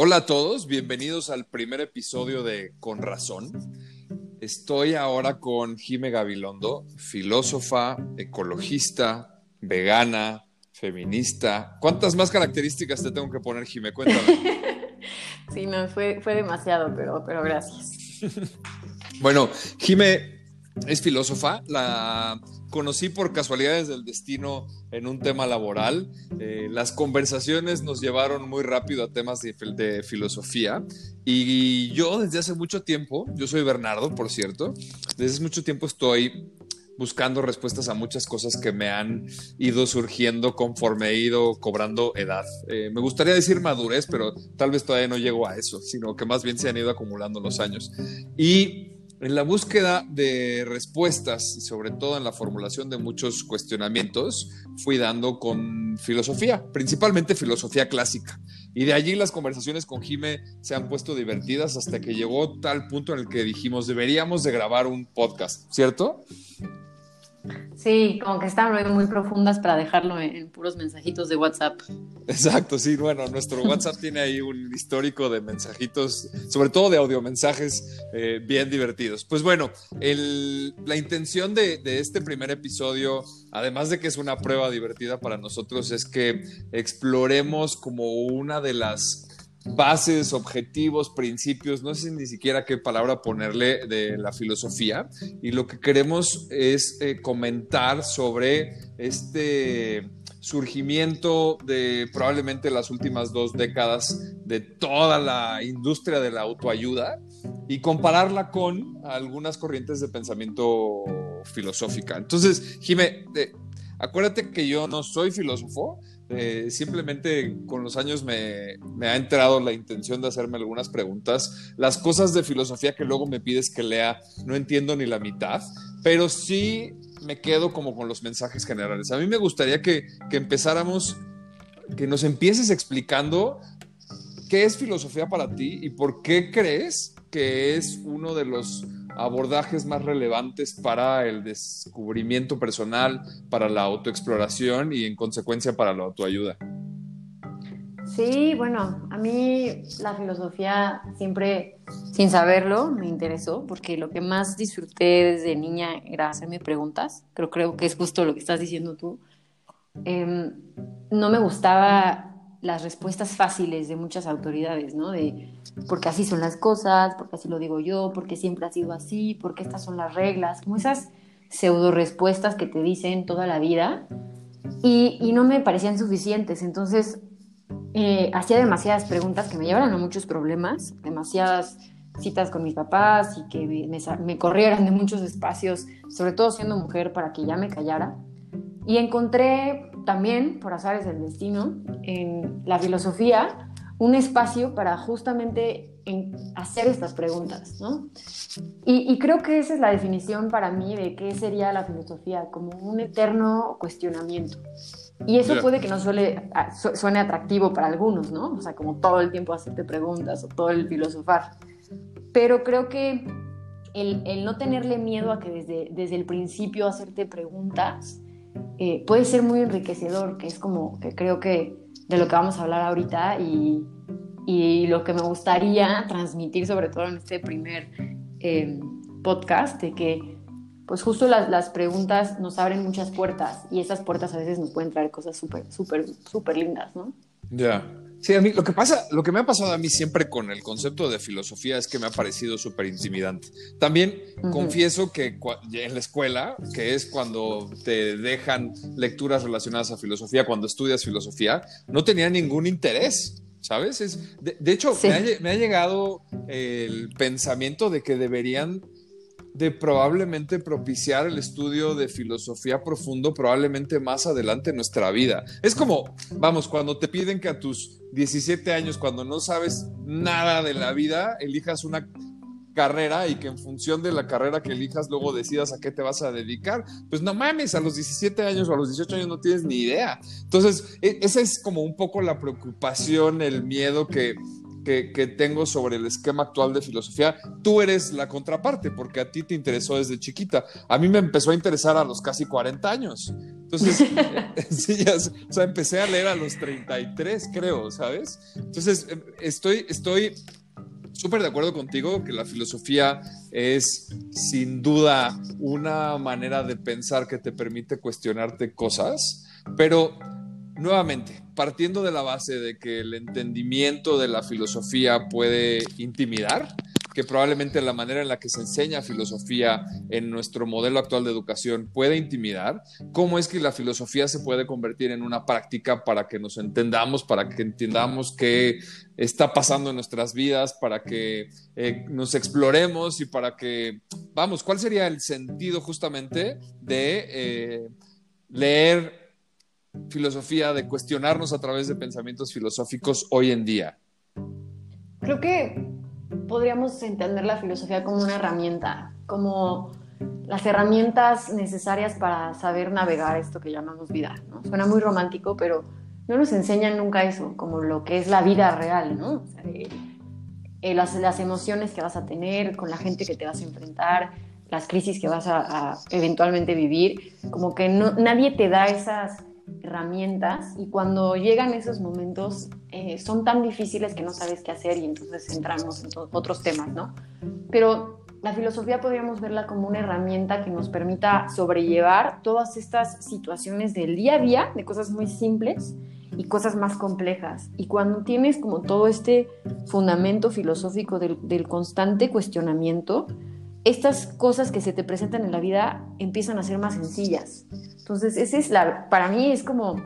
[0.00, 3.50] Hola a todos, bienvenidos al primer episodio de Con Razón.
[4.40, 11.78] Estoy ahora con Jime Gabilondo, filósofa, ecologista, vegana, feminista.
[11.80, 13.92] ¿Cuántas más características te tengo que poner, Jime?
[13.92, 15.00] Cuéntame.
[15.52, 18.20] sí, no, fue, fue demasiado, pero, pero gracias.
[19.20, 20.44] bueno, Jime
[20.86, 22.40] es filósofa, la
[22.70, 26.10] conocí por casualidades del destino en un tema laboral.
[26.38, 30.84] Eh, las conversaciones nos llevaron muy rápido a temas de, filosofía
[31.24, 34.74] y yo desde hace mucho tiempo, yo soy Bernardo, por cierto,
[35.16, 36.50] desde hace mucho tiempo estoy
[36.98, 39.26] buscando respuestas a muchas cosas que me han
[39.58, 42.44] ido surgiendo conforme he ido cobrando edad.
[42.68, 46.26] Eh, me gustaría decir madurez, pero tal vez todavía no llego a eso, sino que
[46.26, 47.92] más bien se han ido acumulando los años.
[48.36, 54.50] Y en la búsqueda de respuestas y sobre todo en la formulación de muchos cuestionamientos,
[54.84, 58.40] fui dando con filosofía, principalmente filosofía clásica.
[58.74, 62.86] Y de allí las conversaciones con Jime se han puesto divertidas hasta que llegó tal
[62.86, 66.20] punto en el que dijimos, deberíamos de grabar un podcast, ¿cierto?
[67.76, 71.80] Sí, como que están muy profundas para dejarlo en, puros mensajitos de WhatsApp.
[72.26, 78.02] Exacto, sí, bueno, nuestro WhatsApp tiene ahí un histórico de mensajitos, sobre todo de audiomensajes
[78.12, 79.24] eh, bien divertidos.
[79.24, 84.70] Pues bueno, la intención de, de este primer episodio, además de que es una prueba
[84.70, 89.27] divertida para nosotros, es que exploremos como una de las
[89.74, 95.08] bases, objetivos, principios, no sé ni siquiera qué palabra ponerle de la filosofía.
[95.42, 103.52] Y lo que queremos es eh, comentar sobre este surgimiento de probablemente las últimas dos
[103.52, 107.18] décadas de toda la industria de la autoayuda
[107.68, 111.04] y compararla con algunas corrientes de pensamiento
[111.44, 112.16] filosófica.
[112.16, 113.52] Entonces, Jime, eh,
[113.98, 119.72] acuérdate que yo no soy filósofo, eh, simplemente con los años me, ha enterado la
[119.72, 121.72] intención de hacerme algunas preguntas.
[121.76, 125.62] Las cosas de filosofía que luego me pides que lea, no entiendo ni la mitad,
[126.02, 129.10] pero sí me quedo como con los mensajes generales.
[129.10, 131.16] A mí me gustaría que, que empezáramos,
[131.96, 133.60] que nos empieces explicando
[134.50, 138.84] qué es filosofía para ti y por qué crees que es uno de los
[139.18, 146.04] abordajes más relevantes para el descubrimiento personal, para la autoexploración y en consecuencia para la
[146.04, 146.56] autoayuda.
[148.06, 151.78] Sí, bueno, a mí la filosofía siempre,
[152.12, 157.50] sin saberlo, me interesó, porque lo que más disfruté desde niña era hacerme preguntas, pero
[157.50, 159.18] creo que es justo lo que estás diciendo tú.
[160.04, 160.54] Em,
[161.10, 165.10] no me gustaba las respuestas fáciles de muchas autoridades, ¿no?
[165.10, 165.54] De
[165.88, 169.38] porque así son las cosas, porque así lo digo yo, porque siempre ha sido así,
[169.40, 171.10] porque estas son las reglas, como esas
[171.50, 174.06] pseudo respuestas que te dicen toda la vida
[174.82, 176.62] y, no me parecían suficientes.
[176.62, 177.20] Entonces
[177.94, 181.78] eh, hacía demasiadas preguntas que me llevaron a muchos problemas, demasiadas
[182.18, 186.76] citas con mis papás y que me, me corrieran de muchos espacios, sobre todo siendo
[186.76, 188.16] mujer, para que ya me callara.
[188.86, 196.00] Y encontré también, por azares del destino, en la filosofía, un espacio para justamente
[196.54, 198.08] hacer estas preguntas, ¿no?
[198.86, 202.70] Y, creo que esa es la definición para mí de qué sería la filosofía, como
[202.78, 204.56] un eterno cuestionamiento.
[205.26, 206.50] Y eso puede que no suele,
[206.94, 208.54] suene atractivo para algunos, ¿no?
[208.54, 211.50] O sea, como todo el tiempo hacerte preguntas o todo el filosofar.
[212.32, 213.26] Pero creo que
[213.92, 218.22] el, el no tenerle miedo a que desde, desde el principio hacerte preguntas
[218.78, 221.76] eh, puede ser muy enriquecedor, que es como que creo que
[222.08, 223.84] de lo que vamos a hablar ahorita y,
[224.46, 227.88] y lo que me gustaría transmitir, sobre todo en este primer
[228.40, 228.80] eh,
[229.22, 230.38] podcast, de que
[230.86, 234.70] pues justo las, las, preguntas nos abren muchas puertas y esas puertas a veces nos
[234.70, 237.12] pueden traer cosas súper, súper, súper lindas, ¿no?
[237.50, 237.84] Ya.
[238.20, 240.50] Sí, a mí lo que pasa, lo que me ha pasado a mí siempre con
[240.50, 243.48] el concepto de filosofía es que me ha parecido súper intimidante.
[243.78, 245.38] También confieso que
[245.72, 251.62] en la escuela, que es cuando te dejan lecturas relacionadas a filosofía, cuando estudias filosofía,
[251.86, 253.42] no tenía ningún interés.
[253.60, 254.00] ¿Sabes?
[254.00, 254.96] Es, de, hecho,
[255.40, 258.82] me ha llegado el pensamiento de que deberían
[259.54, 265.44] de probablemente propiciar el estudio de filosofía profundo probablemente más adelante en nuestra vida.
[265.62, 270.62] Es como, vamos, cuando te piden que a tus 17 años, cuando no sabes nada
[270.62, 272.08] de la vida, elijas una
[272.78, 276.00] carrera y que en función de la carrera que elijas luego decidas a qué te
[276.00, 276.84] vas a dedicar.
[277.10, 279.80] Pues no mames, a los 17 años o a los 18 años no tienes ni
[279.80, 280.20] idea.
[280.44, 284.36] Entonces, e, esa es como un poco la preocupación, el miedo que
[284.88, 289.42] que, tengo sobre el esquema actual de filosofía, tú eres la contraparte, porque a ti
[289.42, 290.64] te interesó desde chiquita.
[290.88, 293.32] A mí me empezó a interesar a los casi 40 años.
[293.38, 293.96] Entonces,
[294.70, 298.38] sí, o sea, empecé a leer a los 33, creo, ¿sabes?
[298.56, 300.34] Entonces, em, estoy, estoy
[301.12, 303.20] súper de acuerdo contigo que la filosofía
[303.50, 309.44] es sin duda una manera de pensar que te permite cuestionarte cosas,
[309.76, 310.18] pero
[310.78, 316.74] nuevamente, partiendo de la base de que el entendimiento de la filosofía puede intimidar,
[317.18, 321.32] que probablemente la manera en la que se enseña filosofía en nuestro modelo actual de
[321.32, 322.80] educación puede intimidar,
[323.12, 327.24] cómo es que la filosofía se puede convertir en una práctica para que nos entendamos,
[327.24, 328.78] para que entendamos qué
[329.16, 334.00] está pasando en nuestras vidas, para que eh, nos exploremos y para que,
[334.32, 337.88] vamos, ¿cuál sería el sentido justamente de eh,
[338.48, 339.17] leer
[340.08, 343.98] filosofía, de cuestionarnos a través de pensamientos filosóficos hoy en día?
[345.20, 345.88] Creo que
[346.46, 349.92] podríamos entender la filosofía como una herramienta, como
[350.46, 354.34] las herramientas necesarias para saber navegar esto que llamamos vida.
[354.48, 354.62] ¿no?
[354.64, 355.84] Suena muy romántico, pero
[356.26, 359.44] no nos enseñan nunca eso, como lo que es la vida real, ¿no?
[360.80, 363.64] Eh, las, las, emociones que vas a tener, con la gente que te vas a
[363.64, 364.30] enfrentar,
[364.70, 369.42] las crisis que vas a, a eventualmente vivir, como que no, nadie te da esas
[369.82, 374.98] herramientas y cuando llegan esos momentos eh, son tan difíciles que no sabes qué hacer
[374.98, 377.14] y entonces entramos en otros temas, ¿no?
[377.70, 383.94] Pero la filosofía podríamos verla como una herramienta que nos permita sobrellevar todas estas situaciones
[383.94, 385.96] del día a día, de cosas muy simples
[386.36, 387.68] y cosas más complejas.
[387.76, 389.48] Y cuando tienes como todo este
[389.86, 393.26] fundamento filosófico del, del constante cuestionamiento,
[393.84, 397.66] estas cosas que se te presentan en la vida empiezan a ser más sencillas.
[397.98, 399.96] Entonces, ese es la, para mí es como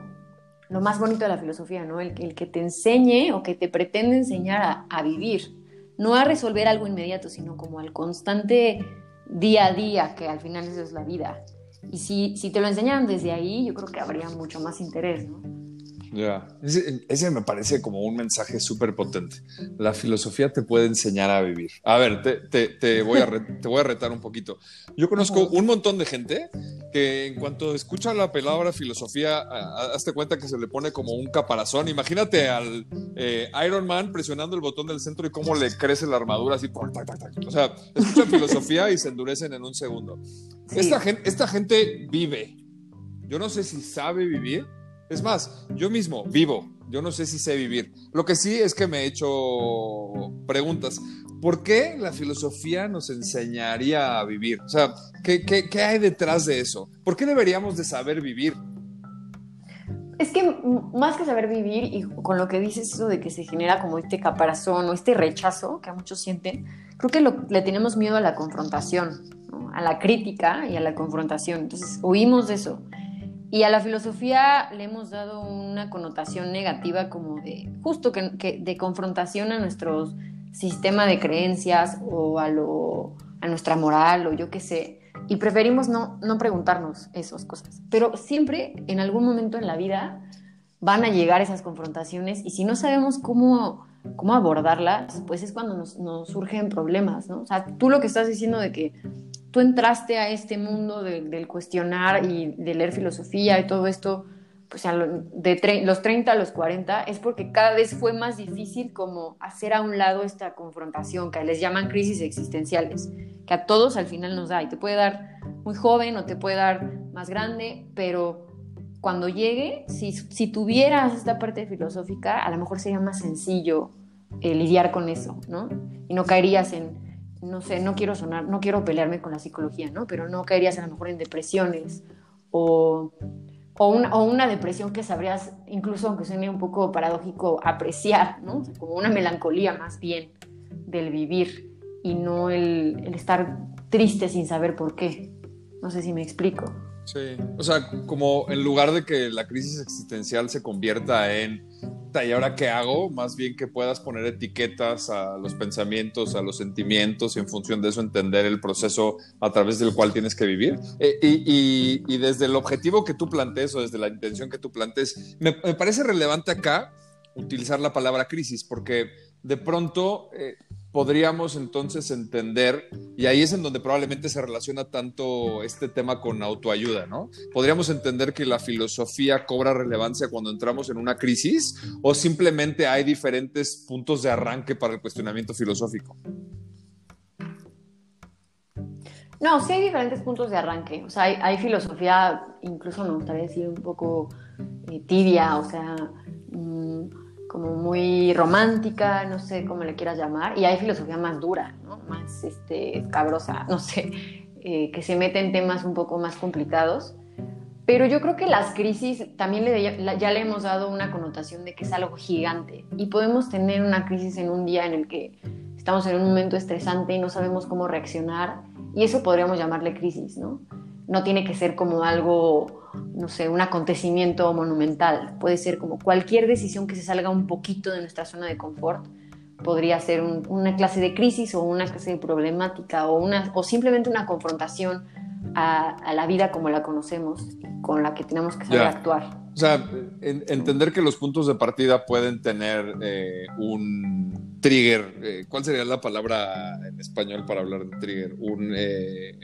[0.68, 2.00] lo más bonito de la filosofía, ¿no?
[2.00, 5.54] El, el que te enseñe o que te pretende enseñar a, vivir,
[5.98, 8.84] no a resolver algo inmediato, sino como al constante
[9.26, 11.44] día a día, que al final eso es la vida.
[11.90, 15.28] Y si, si te lo enseñan desde ahí, yo creo que habría mucho más interés,
[15.28, 15.61] ¿no?
[16.12, 19.36] Ya, ese, me parece como un mensaje súper potente.
[19.78, 21.70] La filosofía te puede enseñar a vivir.
[21.84, 23.26] A ver, te, te, voy, a
[23.62, 24.58] te voy a retar un poquito.
[24.94, 26.50] Yo conozco un montón de gente
[26.92, 29.38] que en cuanto escucha la palabra filosofía,
[29.94, 31.88] hazte cuenta que se le pone como un caparazón.
[31.88, 32.86] Imagínate al
[33.16, 36.68] eh, Iron Man presionando el botón del centro y cómo le crece la armadura así.
[37.46, 40.20] O sea, escuchan filosofía y se endurecen en un segundo.
[40.70, 42.58] Esta, gente, esta gente vive.
[43.28, 44.66] Yo no sé si sabe vivir
[45.12, 47.92] es más, yo mismo vivo, yo no sé si sé vivir.
[48.12, 49.26] Lo que sí es que me he hecho
[50.46, 51.00] preguntas.
[51.40, 54.60] ¿Por qué la filosofía nos enseñaría a vivir?
[54.60, 54.94] O sea,
[55.24, 56.88] ¿qué, hay detrás de eso?
[57.02, 58.54] ¿Por qué deberíamos de saber vivir?
[60.18, 60.56] Es que
[60.94, 63.98] más que saber vivir, y con lo que dices eso de que se genera como
[63.98, 66.66] este caparazón o este rechazo que a muchos sienten,
[66.96, 67.20] creo que
[67.52, 69.22] le tenemos miedo a la confrontación,
[69.74, 71.60] a la crítica y a la confrontación.
[71.62, 72.82] Entonces, huimos de eso.
[73.52, 78.76] Y a la filosofía le hemos dado una connotación negativa como de justo que, de
[78.78, 80.10] confrontación a nuestro
[80.52, 83.12] sistema de creencias o a, lo,
[83.42, 85.00] a nuestra moral o yo qué sé.
[85.28, 87.82] Y preferimos no, no preguntarnos esas cosas.
[87.90, 90.22] Pero siempre, en algún momento en la vida,
[90.80, 93.84] van a llegar esas confrontaciones y si no sabemos cómo,
[94.16, 97.42] cómo abordarlas, pues es cuando nos, nos surgen problemas, ¿no?
[97.42, 98.94] O sea, tú lo que estás diciendo de que
[99.52, 104.24] tú entraste a este mundo del cuestionar y de leer filosofía y todo esto,
[104.68, 109.36] pues de los 30 a los 40, es porque cada vez fue más difícil como
[109.38, 113.10] hacer a un lado esta confrontación, que les llaman crisis existenciales,
[113.46, 116.34] que a todos al final nos da, y te puede dar muy joven o te
[116.34, 118.46] puede dar más grande, pero
[119.02, 123.90] cuando llegue, si, si tuvieras esta parte filosófica, a lo mejor sería más sencillo
[124.40, 125.68] eh, lidiar con eso, ¿no?
[126.08, 127.11] Y no caerías en
[127.42, 130.06] no sé, no quiero sonar, no quiero pelearme con la psicología, ¿no?
[130.06, 132.04] Pero no caerías a lo mejor en depresiones
[132.50, 133.12] o,
[133.78, 133.88] o,
[134.24, 138.62] una, depresión que sabrías, incluso aunque suene un poco paradójico, apreciar, ¿no?
[138.78, 140.30] como una melancolía más bien
[140.70, 141.70] del vivir
[142.04, 143.58] y no el, el estar
[143.90, 145.32] triste sin saber por qué.
[145.82, 146.72] No sé si me explico.
[147.04, 151.66] Sí, o sea, como en lugar de que la crisis existencial se convierta en
[152.22, 153.08] ¿y ahora qué hago?
[153.10, 157.80] Más bien que puedas poner etiquetas a los pensamientos, a los sentimientos y en función
[157.80, 160.78] de eso entender el proceso a través del cual tienes que vivir.
[160.98, 165.36] Eh, y, desde el objetivo que tú plantees o desde la intención que tú plantees,
[165.40, 166.92] me, parece relevante acá
[167.34, 169.10] utilizar la palabra crisis porque
[169.42, 170.30] de pronto...
[170.34, 170.56] Eh,
[170.92, 176.42] podríamos entonces entender, y ahí es en donde probablemente se relaciona tanto este tema con
[176.42, 177.30] autoayuda, ¿no?
[177.52, 183.04] Podríamos entender que la filosofía cobra relevancia cuando entramos en una crisis o simplemente hay
[183.04, 186.14] diferentes puntos de arranque para el cuestionamiento filosófico.
[189.40, 191.02] No, sí hay diferentes puntos de arranque.
[191.04, 194.28] O sea, hay, filosofía, incluso me gustaría decir un poco
[194.88, 195.96] eh, tibia, o sea,
[196.52, 197.21] mm,
[197.52, 200.58] como muy romántica, no sé cómo le quieras llamar.
[200.58, 201.98] Y hay filosofía más dura, ¿no?
[202.08, 204.10] Más este, cabrosa, no sé,
[204.62, 207.14] eh, que se mete en temas un poco más complicados.
[207.84, 209.82] Pero yo creo que las crisis también le,
[210.18, 212.86] ya le hemos dado una connotación de que es algo gigante.
[212.96, 215.38] Y podemos tener una crisis en un día en el que
[215.76, 218.62] estamos en un momento estresante y no sabemos cómo reaccionar
[218.94, 220.60] y eso podríamos llamarle crisis, ¿no?
[221.08, 225.36] No tiene que ser como algo, no sé, un acontecimiento monumental.
[225.38, 229.06] Puede ser como cualquier decisión que se salga un poquito de nuestra zona de confort.
[229.62, 234.10] Podría ser una clase de crisis o una clase de problemática o, una, o simplemente
[234.10, 235.04] una confrontación
[235.54, 237.42] a, la vida como la conocemos,
[237.82, 239.42] con la que tenemos que saber actuar.
[239.54, 239.84] O sea,
[240.22, 245.18] entender que los puntos de partida pueden tener eh, un trigger.
[245.22, 248.34] Eh, ¿Cuál sería la palabra en español para hablar de trigger?
[248.38, 249.38] Un, eh,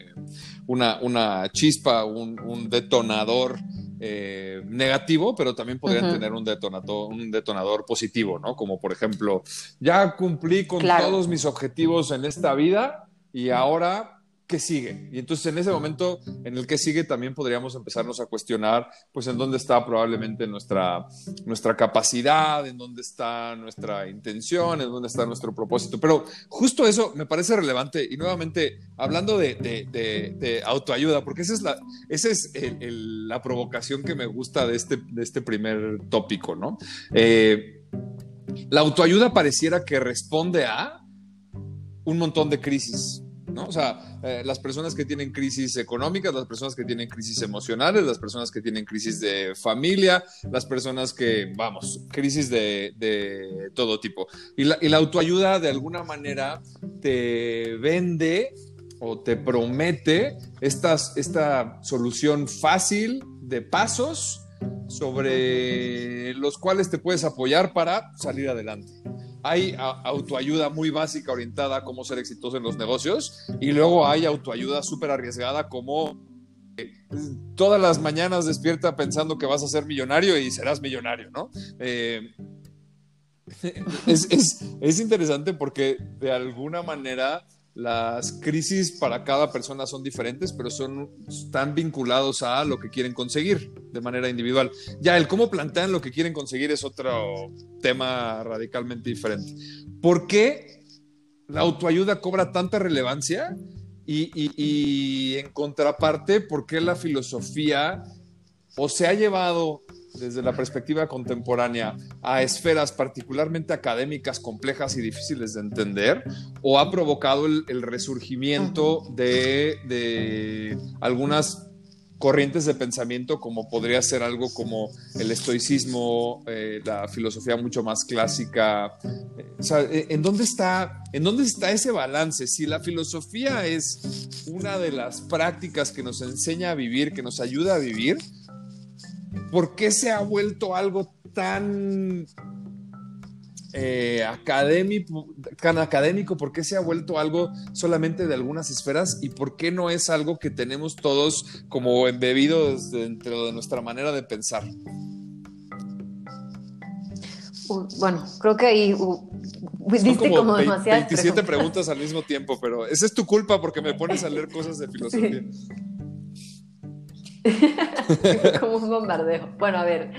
[0.67, 3.59] una, una, chispa, un, detonador
[4.01, 8.55] negativo, pero también podrían tener un detonador, un detonador positivo, ¿no?
[8.55, 9.43] Como por ejemplo,
[9.81, 14.18] ya cumplí con todos mis objetivos en esta vida y ahora
[14.49, 15.11] ¿qué sigue?
[15.13, 19.27] Y entonces en ese momento en el que sigue también podríamos empezarnos a cuestionar, pues
[19.27, 21.07] en dónde está probablemente nuestra,
[21.45, 26.01] nuestra capacidad, en dónde está nuestra intención, en dónde está nuestro propósito.
[26.01, 31.79] Pero justo eso me parece relevante y nuevamente hablando de, autoayuda, porque esa es la,
[32.09, 36.79] esa es la provocación que me gusta de este, de este primer tópico, ¿no?
[37.13, 37.85] Eh,
[38.71, 41.05] la autoayuda pareciera que responde a
[42.05, 43.23] un montón de crisis
[43.57, 48.05] o sea, eh, las personas que tienen crisis económicas, las personas que tienen crisis emocionales,
[48.05, 54.27] las personas que tienen crisis de familia, las personas que, vamos, crisis de, todo tipo.
[54.57, 56.61] Y la, y la autoayuda de alguna manera
[57.01, 58.53] te vende
[59.01, 64.43] o te promete estas, esta solución fácil de pasos
[64.89, 68.93] sobre los cuales te puedes apoyar para salir adelante
[69.43, 74.27] hay autoayuda muy básica orientada a cómo ser exitoso en los negocios y luego hay
[74.27, 76.21] autoayuda súper arriesgada como
[76.77, 76.93] eh,
[77.55, 81.51] todas las mañanas despierta pensando que vas a ser millonario y serás millonario, ¿no?
[81.79, 82.35] Eh,
[84.07, 87.47] es, interesante porque de alguna manera
[87.79, 93.15] las crisis para cada persona son diferentes, pero son están vinculados a lo que quieren
[93.15, 94.73] conseguir de manera individual.
[95.01, 99.55] Ya el cómo plantean lo que quieren conseguir es otro tema radicalmente diferente.
[100.03, 100.83] ¿Por qué
[101.47, 103.57] la autoayuda cobra tanta relevancia?
[104.05, 108.03] Y, y en contraparte, ¿por qué la filosofía
[108.77, 109.83] o se ha llevado
[110.15, 116.25] desde la perspectiva contemporánea a esferas particularmente académicas complejas y difíciles de entender
[116.63, 121.65] o ha provocado el, resurgimiento de, algunas
[122.19, 128.05] corrientes de pensamiento como podría ser algo como el estoicismo, eh, la filosofía mucho más
[128.05, 128.99] clásica.
[129.05, 132.49] Eh, o sea, ¿en dónde, está, ¿en dónde está ese balance?
[132.49, 137.39] Si la filosofía es una de las prácticas que nos enseña a vivir, que nos
[137.39, 138.19] ayuda a vivir,
[139.51, 142.27] ¿por qué se ha vuelto algo tan
[143.73, 145.27] eh, académico,
[145.61, 146.37] tan académico?
[146.37, 149.19] ¿Por qué se ha vuelto algo solamente de algunas esferas?
[149.23, 154.13] ¿Y por qué no es algo que tenemos todos como embebidos dentro de nuestra manera
[154.13, 154.65] de pensar?
[157.99, 158.95] bueno, creo que ahí
[159.87, 161.89] diste como, 27 preguntas.
[161.89, 164.89] al mismo tiempo, pero esa es tu culpa porque me pones a leer cosas de
[164.89, 165.43] filosofía.
[168.61, 169.49] como un bombardeo.
[169.59, 170.13] Bueno, a ver.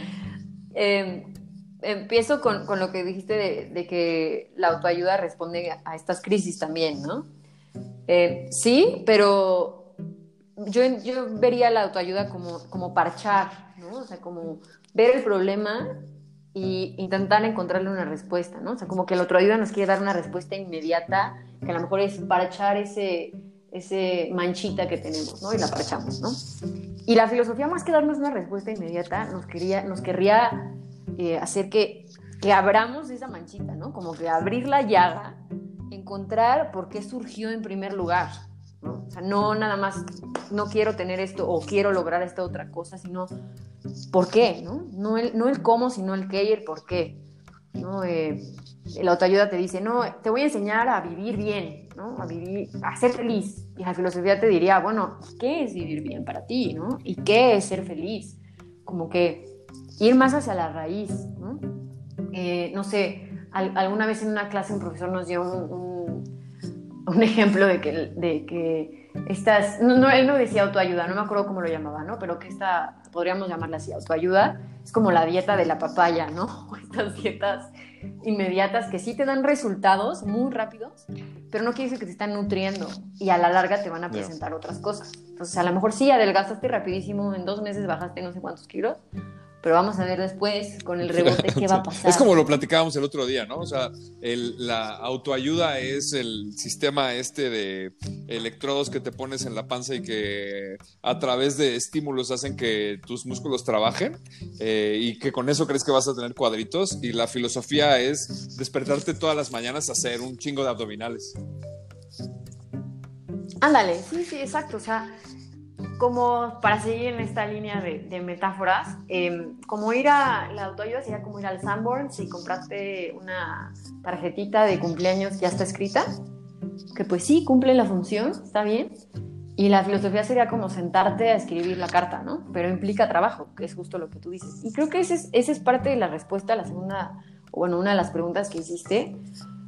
[0.73, 1.33] Em,
[1.81, 7.25] empiezo con, lo que dijiste de, que la autoayuda responde a estas crisis también, ¿no?
[8.07, 9.95] Em, sí, pero
[10.67, 13.97] yo, yo vería la autoayuda como, como parchar, ¿no?
[13.97, 14.59] O sea, como
[14.93, 15.99] ver el problema
[16.53, 18.71] y intentar encontrarle una respuesta, ¿no?
[18.71, 21.81] O sea, como que la autoayuda nos quiere dar una respuesta inmediata, que a lo
[21.81, 23.33] mejor es parchar ese,
[23.71, 25.53] ese manchita que tenemos, ¿no?
[25.53, 26.29] Y la parchamos, ¿no?
[27.05, 30.73] Y la filosofía, más que darnos una respuesta inmediata, nos, quería, nos querría
[31.17, 32.05] eh, hacer que,
[32.41, 33.93] que abramos esa manchita, ¿no?
[33.93, 35.35] Como que abrir la llaga,
[35.91, 38.29] encontrar por qué surgió en primer lugar,
[38.81, 39.05] ¿no?
[39.07, 40.03] O sea, no nada más,
[40.51, 43.27] no quiero tener esto o quiero lograr esta otra cosa, sino
[44.11, 44.87] por qué, ¿no?
[44.91, 47.19] No el, no el cómo, sino el qué y el por qué,
[47.73, 48.03] ¿no?
[48.03, 48.41] Eh,
[49.01, 52.15] la autoayuda te dice, no, te voy a enseñar a vivir bien, ¿no?
[52.21, 53.67] A vivir, a ser feliz.
[53.77, 56.97] Y la filosofía te diría, bueno, ¿qué es vivir bien para ti, ¿no?
[57.03, 58.39] ¿Y qué es ser feliz?
[58.85, 59.45] Como que
[59.99, 61.59] ir más hacia la raíz, ¿no?
[62.31, 66.23] Eh, no sé, alguna vez en una clase un profesor nos dio un,
[67.21, 71.61] ejemplo de que, de que estas, no, él no decía autoayuda, no me acuerdo cómo
[71.61, 72.17] lo llamaba, ¿no?
[72.17, 76.69] Pero que esta, podríamos llamarla así, autoayuda, es como la dieta de la papaya, ¿no?
[76.81, 77.71] Estas dietas
[78.23, 81.05] inmediatas que sí te dan resultados muy rápidos,
[81.51, 82.87] pero no quiere decir que te están nutriendo
[83.19, 85.11] y a la larga te van a presentar otras cosas.
[85.27, 88.97] Entonces, a lo mejor sí adelgazaste rapidísimo, en dos meses bajaste no sé cuántos kilos,
[89.61, 92.09] pero vamos a ver después con el rebote qué va a pasar.
[92.09, 93.57] Es como lo platicábamos el otro día, ¿no?
[93.57, 97.93] O sea, la autoayuda es el sistema este de
[98.27, 102.99] electrodos que te pones en la panza y que a través de estímulos hacen que
[103.05, 104.17] tus músculos trabajen
[104.59, 106.99] eh, y que con eso crees que vas a tener cuadritos.
[107.01, 111.33] Y la filosofía es despertarte todas las mañanas a hacer un chingo de abdominales.
[113.61, 114.77] Ándale, sí, sí, exacto.
[114.77, 115.13] O sea,
[115.99, 121.21] como para seguir en esta línea de, metáforas, em, como ir a la autoayuda sería
[121.21, 126.05] como ir al Sanborn si compraste una tarjetita de cumpleaños ya está escrita,
[126.95, 128.91] que pues sí, cumple la función, está bien.
[129.57, 132.45] Y la filosofía sería como sentarte a escribir la carta, ¿no?
[132.53, 134.63] Pero implica trabajo, que es justo lo que tú dices.
[134.63, 137.19] Y creo que esa es, es parte de la respuesta a la segunda,
[137.51, 139.17] bueno, una de las preguntas que hiciste,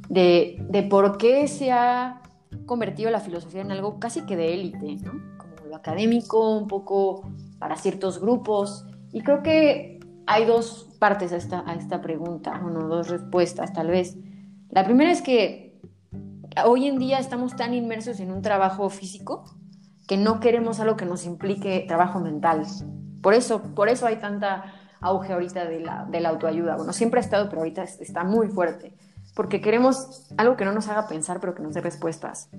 [0.08, 2.22] de, de por qué se ha
[2.64, 5.41] convertido la filosofía en algo casi que de élite, ¿no?
[5.76, 8.86] Académico, un poco para ciertos grupos.
[9.12, 13.88] Y creo que hay dos partes a esta, a esta pregunta, bueno, dos respuestas tal
[13.88, 14.16] vez.
[14.70, 15.80] La primera es que
[16.64, 19.44] hoy en día estamos tan inmersos en un trabajo físico
[20.06, 22.66] que no queremos algo que nos implique trabajo mental.
[23.20, 24.64] Por eso, por eso hay tanta
[25.00, 26.76] auge ahorita de la, de la autoayuda.
[26.76, 28.94] Bueno, siempre ha estado, pero ahorita está muy fuerte.
[29.34, 32.50] Porque queremos algo que no nos haga pensar, pero que nos dé respuestas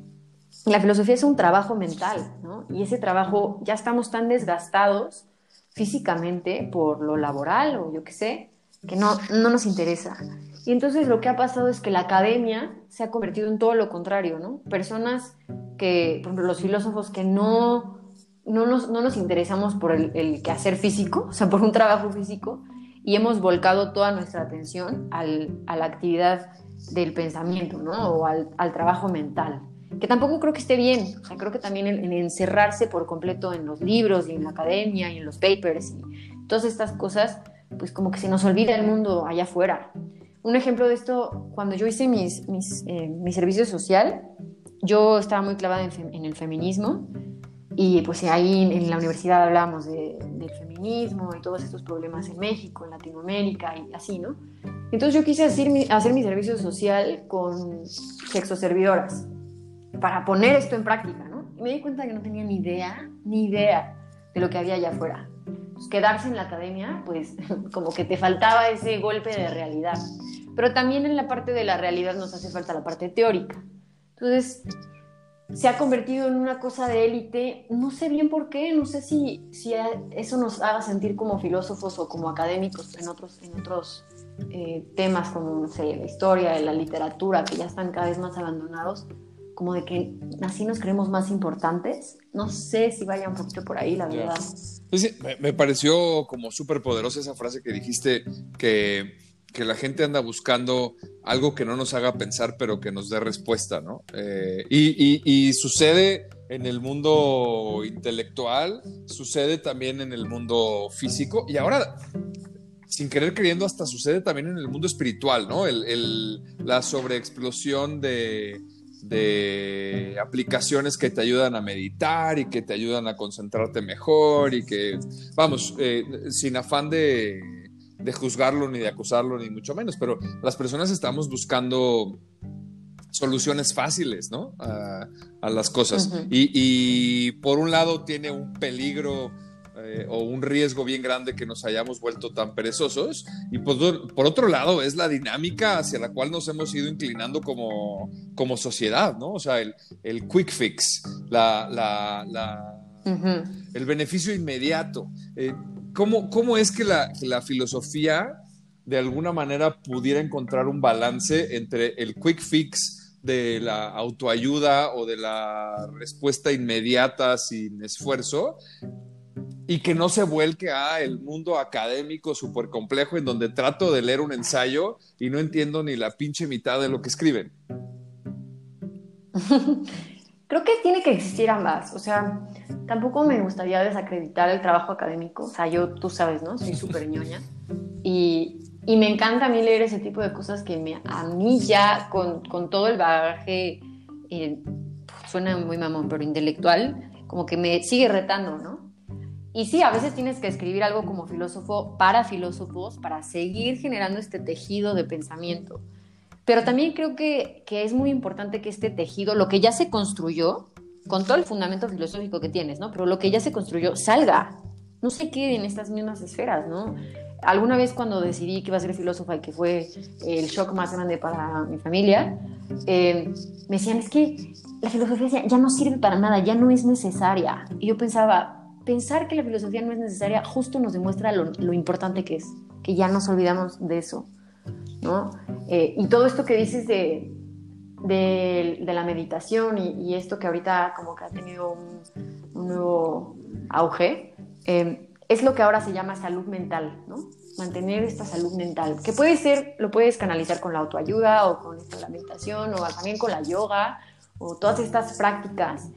[0.65, 2.65] la filosofía es un trabajo mental, ¿no?
[2.69, 5.25] Y ese trabajo ya estamos tan desgastados
[5.71, 8.49] físicamente por lo laboral o yo qué sé,
[8.87, 10.17] que no, no nos interesa.
[10.65, 13.75] Y entonces lo que ha pasado es que la academia se ha convertido en todo
[13.75, 14.59] lo contrario, ¿no?
[14.69, 15.35] Personas
[15.77, 17.99] que, por ejemplo, los filósofos que no,
[18.45, 22.11] no, nos, no nos interesamos por el, el, quehacer físico, o sea, por un trabajo
[22.11, 22.63] físico,
[23.03, 26.51] y hemos volcado toda nuestra atención al, a la actividad
[26.91, 28.09] del pensamiento, ¿no?
[28.09, 29.61] O al, al trabajo mental
[29.99, 31.15] que tampoco creo que esté bien.
[31.21, 34.51] O sea, creo que también en, encerrarse por completo en los libros y en la
[34.51, 37.41] academia y en los papers y todas estas cosas,
[37.77, 39.91] pues como que se nos olvida el mundo allá afuera.
[40.43, 44.23] Un ejemplo de esto, cuando yo hice mis, mis, eh, mi servicio social,
[44.81, 47.07] yo estaba muy clavada en, el feminismo
[47.75, 52.37] y pues ahí en la universidad hablábamos de, del feminismo y todos estos problemas en
[52.37, 54.35] México, en Latinoamérica y así, ¿no?
[54.91, 59.27] Entonces yo quise hacer mi, hacer mi servicio social con sexoservidoras
[60.03, 61.45] para poner esto en práctica, ¿no?
[61.55, 63.95] Y me di cuenta que no tenía ni idea, ni idea
[64.33, 65.29] de lo que había allá afuera.
[65.75, 67.37] Pues quedarse en la academia, pues
[67.73, 69.97] como que te faltaba ese golpe de realidad.
[70.57, 73.63] Pero también en la parte de la realidad nos hace falta la parte teórica.
[74.17, 74.65] Entonces,
[75.53, 79.01] se ha convertido en una cosa de élite, no sé bien por qué, no sé
[79.01, 79.73] si, si
[80.11, 84.03] eso nos haga sentir como filósofos o como académicos en otros, en otros
[84.49, 88.37] eh, temas como, no sé, la historia, la literatura, que ya están cada vez más
[88.37, 89.07] abandonados,
[89.55, 92.17] como de que así nos creemos más importantes.
[92.33, 94.39] No sé si vaya un poquito por ahí, la verdad.
[94.89, 98.23] Pues me, pareció como súper poderosa esa frase que dijiste,
[98.57, 99.17] que,
[99.51, 103.19] que, la gente anda buscando algo que no nos haga pensar, pero que nos dé
[103.19, 104.03] respuesta, ¿no?
[104.13, 111.57] Eh, y, y, sucede en el mundo intelectual, sucede también en el mundo físico, y
[111.57, 111.95] ahora
[112.93, 115.65] sin querer queriendo, hasta sucede también en el mundo espiritual, ¿no?
[115.65, 118.61] El, el, la sobreexplosión de,
[119.03, 124.65] de aplicaciones que te ayudan a meditar y que te ayudan a concentrarte mejor y
[124.65, 124.97] que,
[125.35, 127.41] vamos, eh, sin afán de,
[128.13, 132.19] juzgarlo ni de acusarlo ni mucho menos, pero las personas estamos buscando
[133.11, 134.55] soluciones fáciles, ¿no?
[134.59, 135.07] A,
[135.49, 136.09] las cosas.
[136.29, 139.31] y, por un lado tiene un peligro
[139.85, 143.25] eh, o un riesgo bien grande que nos hayamos vuelto tan perezosos.
[143.51, 147.41] Y por, por, otro lado, es la dinámica hacia la cual nos hemos ido inclinando
[147.41, 149.33] como, como sociedad, ¿no?
[149.33, 152.79] O sea, el, el quick fix, la, la,
[153.73, 155.09] el beneficio inmediato.
[155.35, 155.53] Eh,
[155.93, 158.37] ¿cómo, ¿cómo, es que la, que la filosofía
[158.85, 165.05] de alguna manera pudiera encontrar un balance entre el quick fix de la autoayuda o
[165.05, 168.57] de la respuesta inmediata sin esfuerzo
[169.67, 174.01] y que no se vuelque a el mundo académico súper complejo en donde trato de
[174.01, 177.51] leer un ensayo y no entiendo ni la pinche mitad de lo que escriben.
[180.47, 182.41] Creo que tiene que existir ambas, o sea,
[182.85, 186.57] tampoco me gustaría desacreditar el trabajo académico, o sea, yo, tú sabes, ¿no?
[186.59, 187.41] Soy súper ñoña
[188.03, 191.59] y, y, me encanta a mí leer ese tipo de cosas que me, a mí
[191.59, 193.79] ya con, con todo el bagaje
[194.29, 194.59] eh,
[195.27, 198.82] suena muy mamón, pero intelectual, como que me sigue retando, ¿no?
[199.53, 204.19] Y sí, a veces tienes que escribir algo como filósofo para filósofos, para seguir generando
[204.19, 205.79] este tejido de pensamiento.
[206.43, 209.89] Pero también creo que, que es muy importante que este tejido, lo que ya se
[209.89, 210.69] construyó,
[211.07, 212.91] con todo el fundamento filosófico que tienes, ¿no?
[212.91, 214.57] Pero lo que ya se construyó salga,
[215.01, 216.95] no se quede en estas mismas esferas, ¿no?
[217.41, 219.89] Alguna vez cuando decidí que iba a ser filósofa y que fue
[220.25, 222.39] el shock más grande para mi familia,
[222.87, 223.33] eh,
[223.67, 227.65] me decían, es que la filosofía ya no sirve para nada, ya no es necesaria.
[227.79, 232.23] Y yo pensaba, pensar que la filosofía no es necesaria justo nos demuestra lo, importante
[232.23, 232.45] que es,
[232.83, 234.25] que ya nos olvidamos de eso,
[235.01, 235.31] ¿no?
[235.67, 237.31] Eh, y todo esto que dices de,
[238.03, 242.01] de, la meditación y, esto que ahorita como que ha tenido un,
[242.53, 243.35] un nuevo
[243.69, 244.33] auge,
[244.65, 247.15] eh, es lo que ahora se llama salud mental, ¿no?
[247.57, 251.77] Mantener esta salud mental, que puede ser, lo puedes canalizar con la autoayuda o con
[251.99, 253.99] la meditación o también con la yoga
[254.39, 255.89] o todas estas prácticas,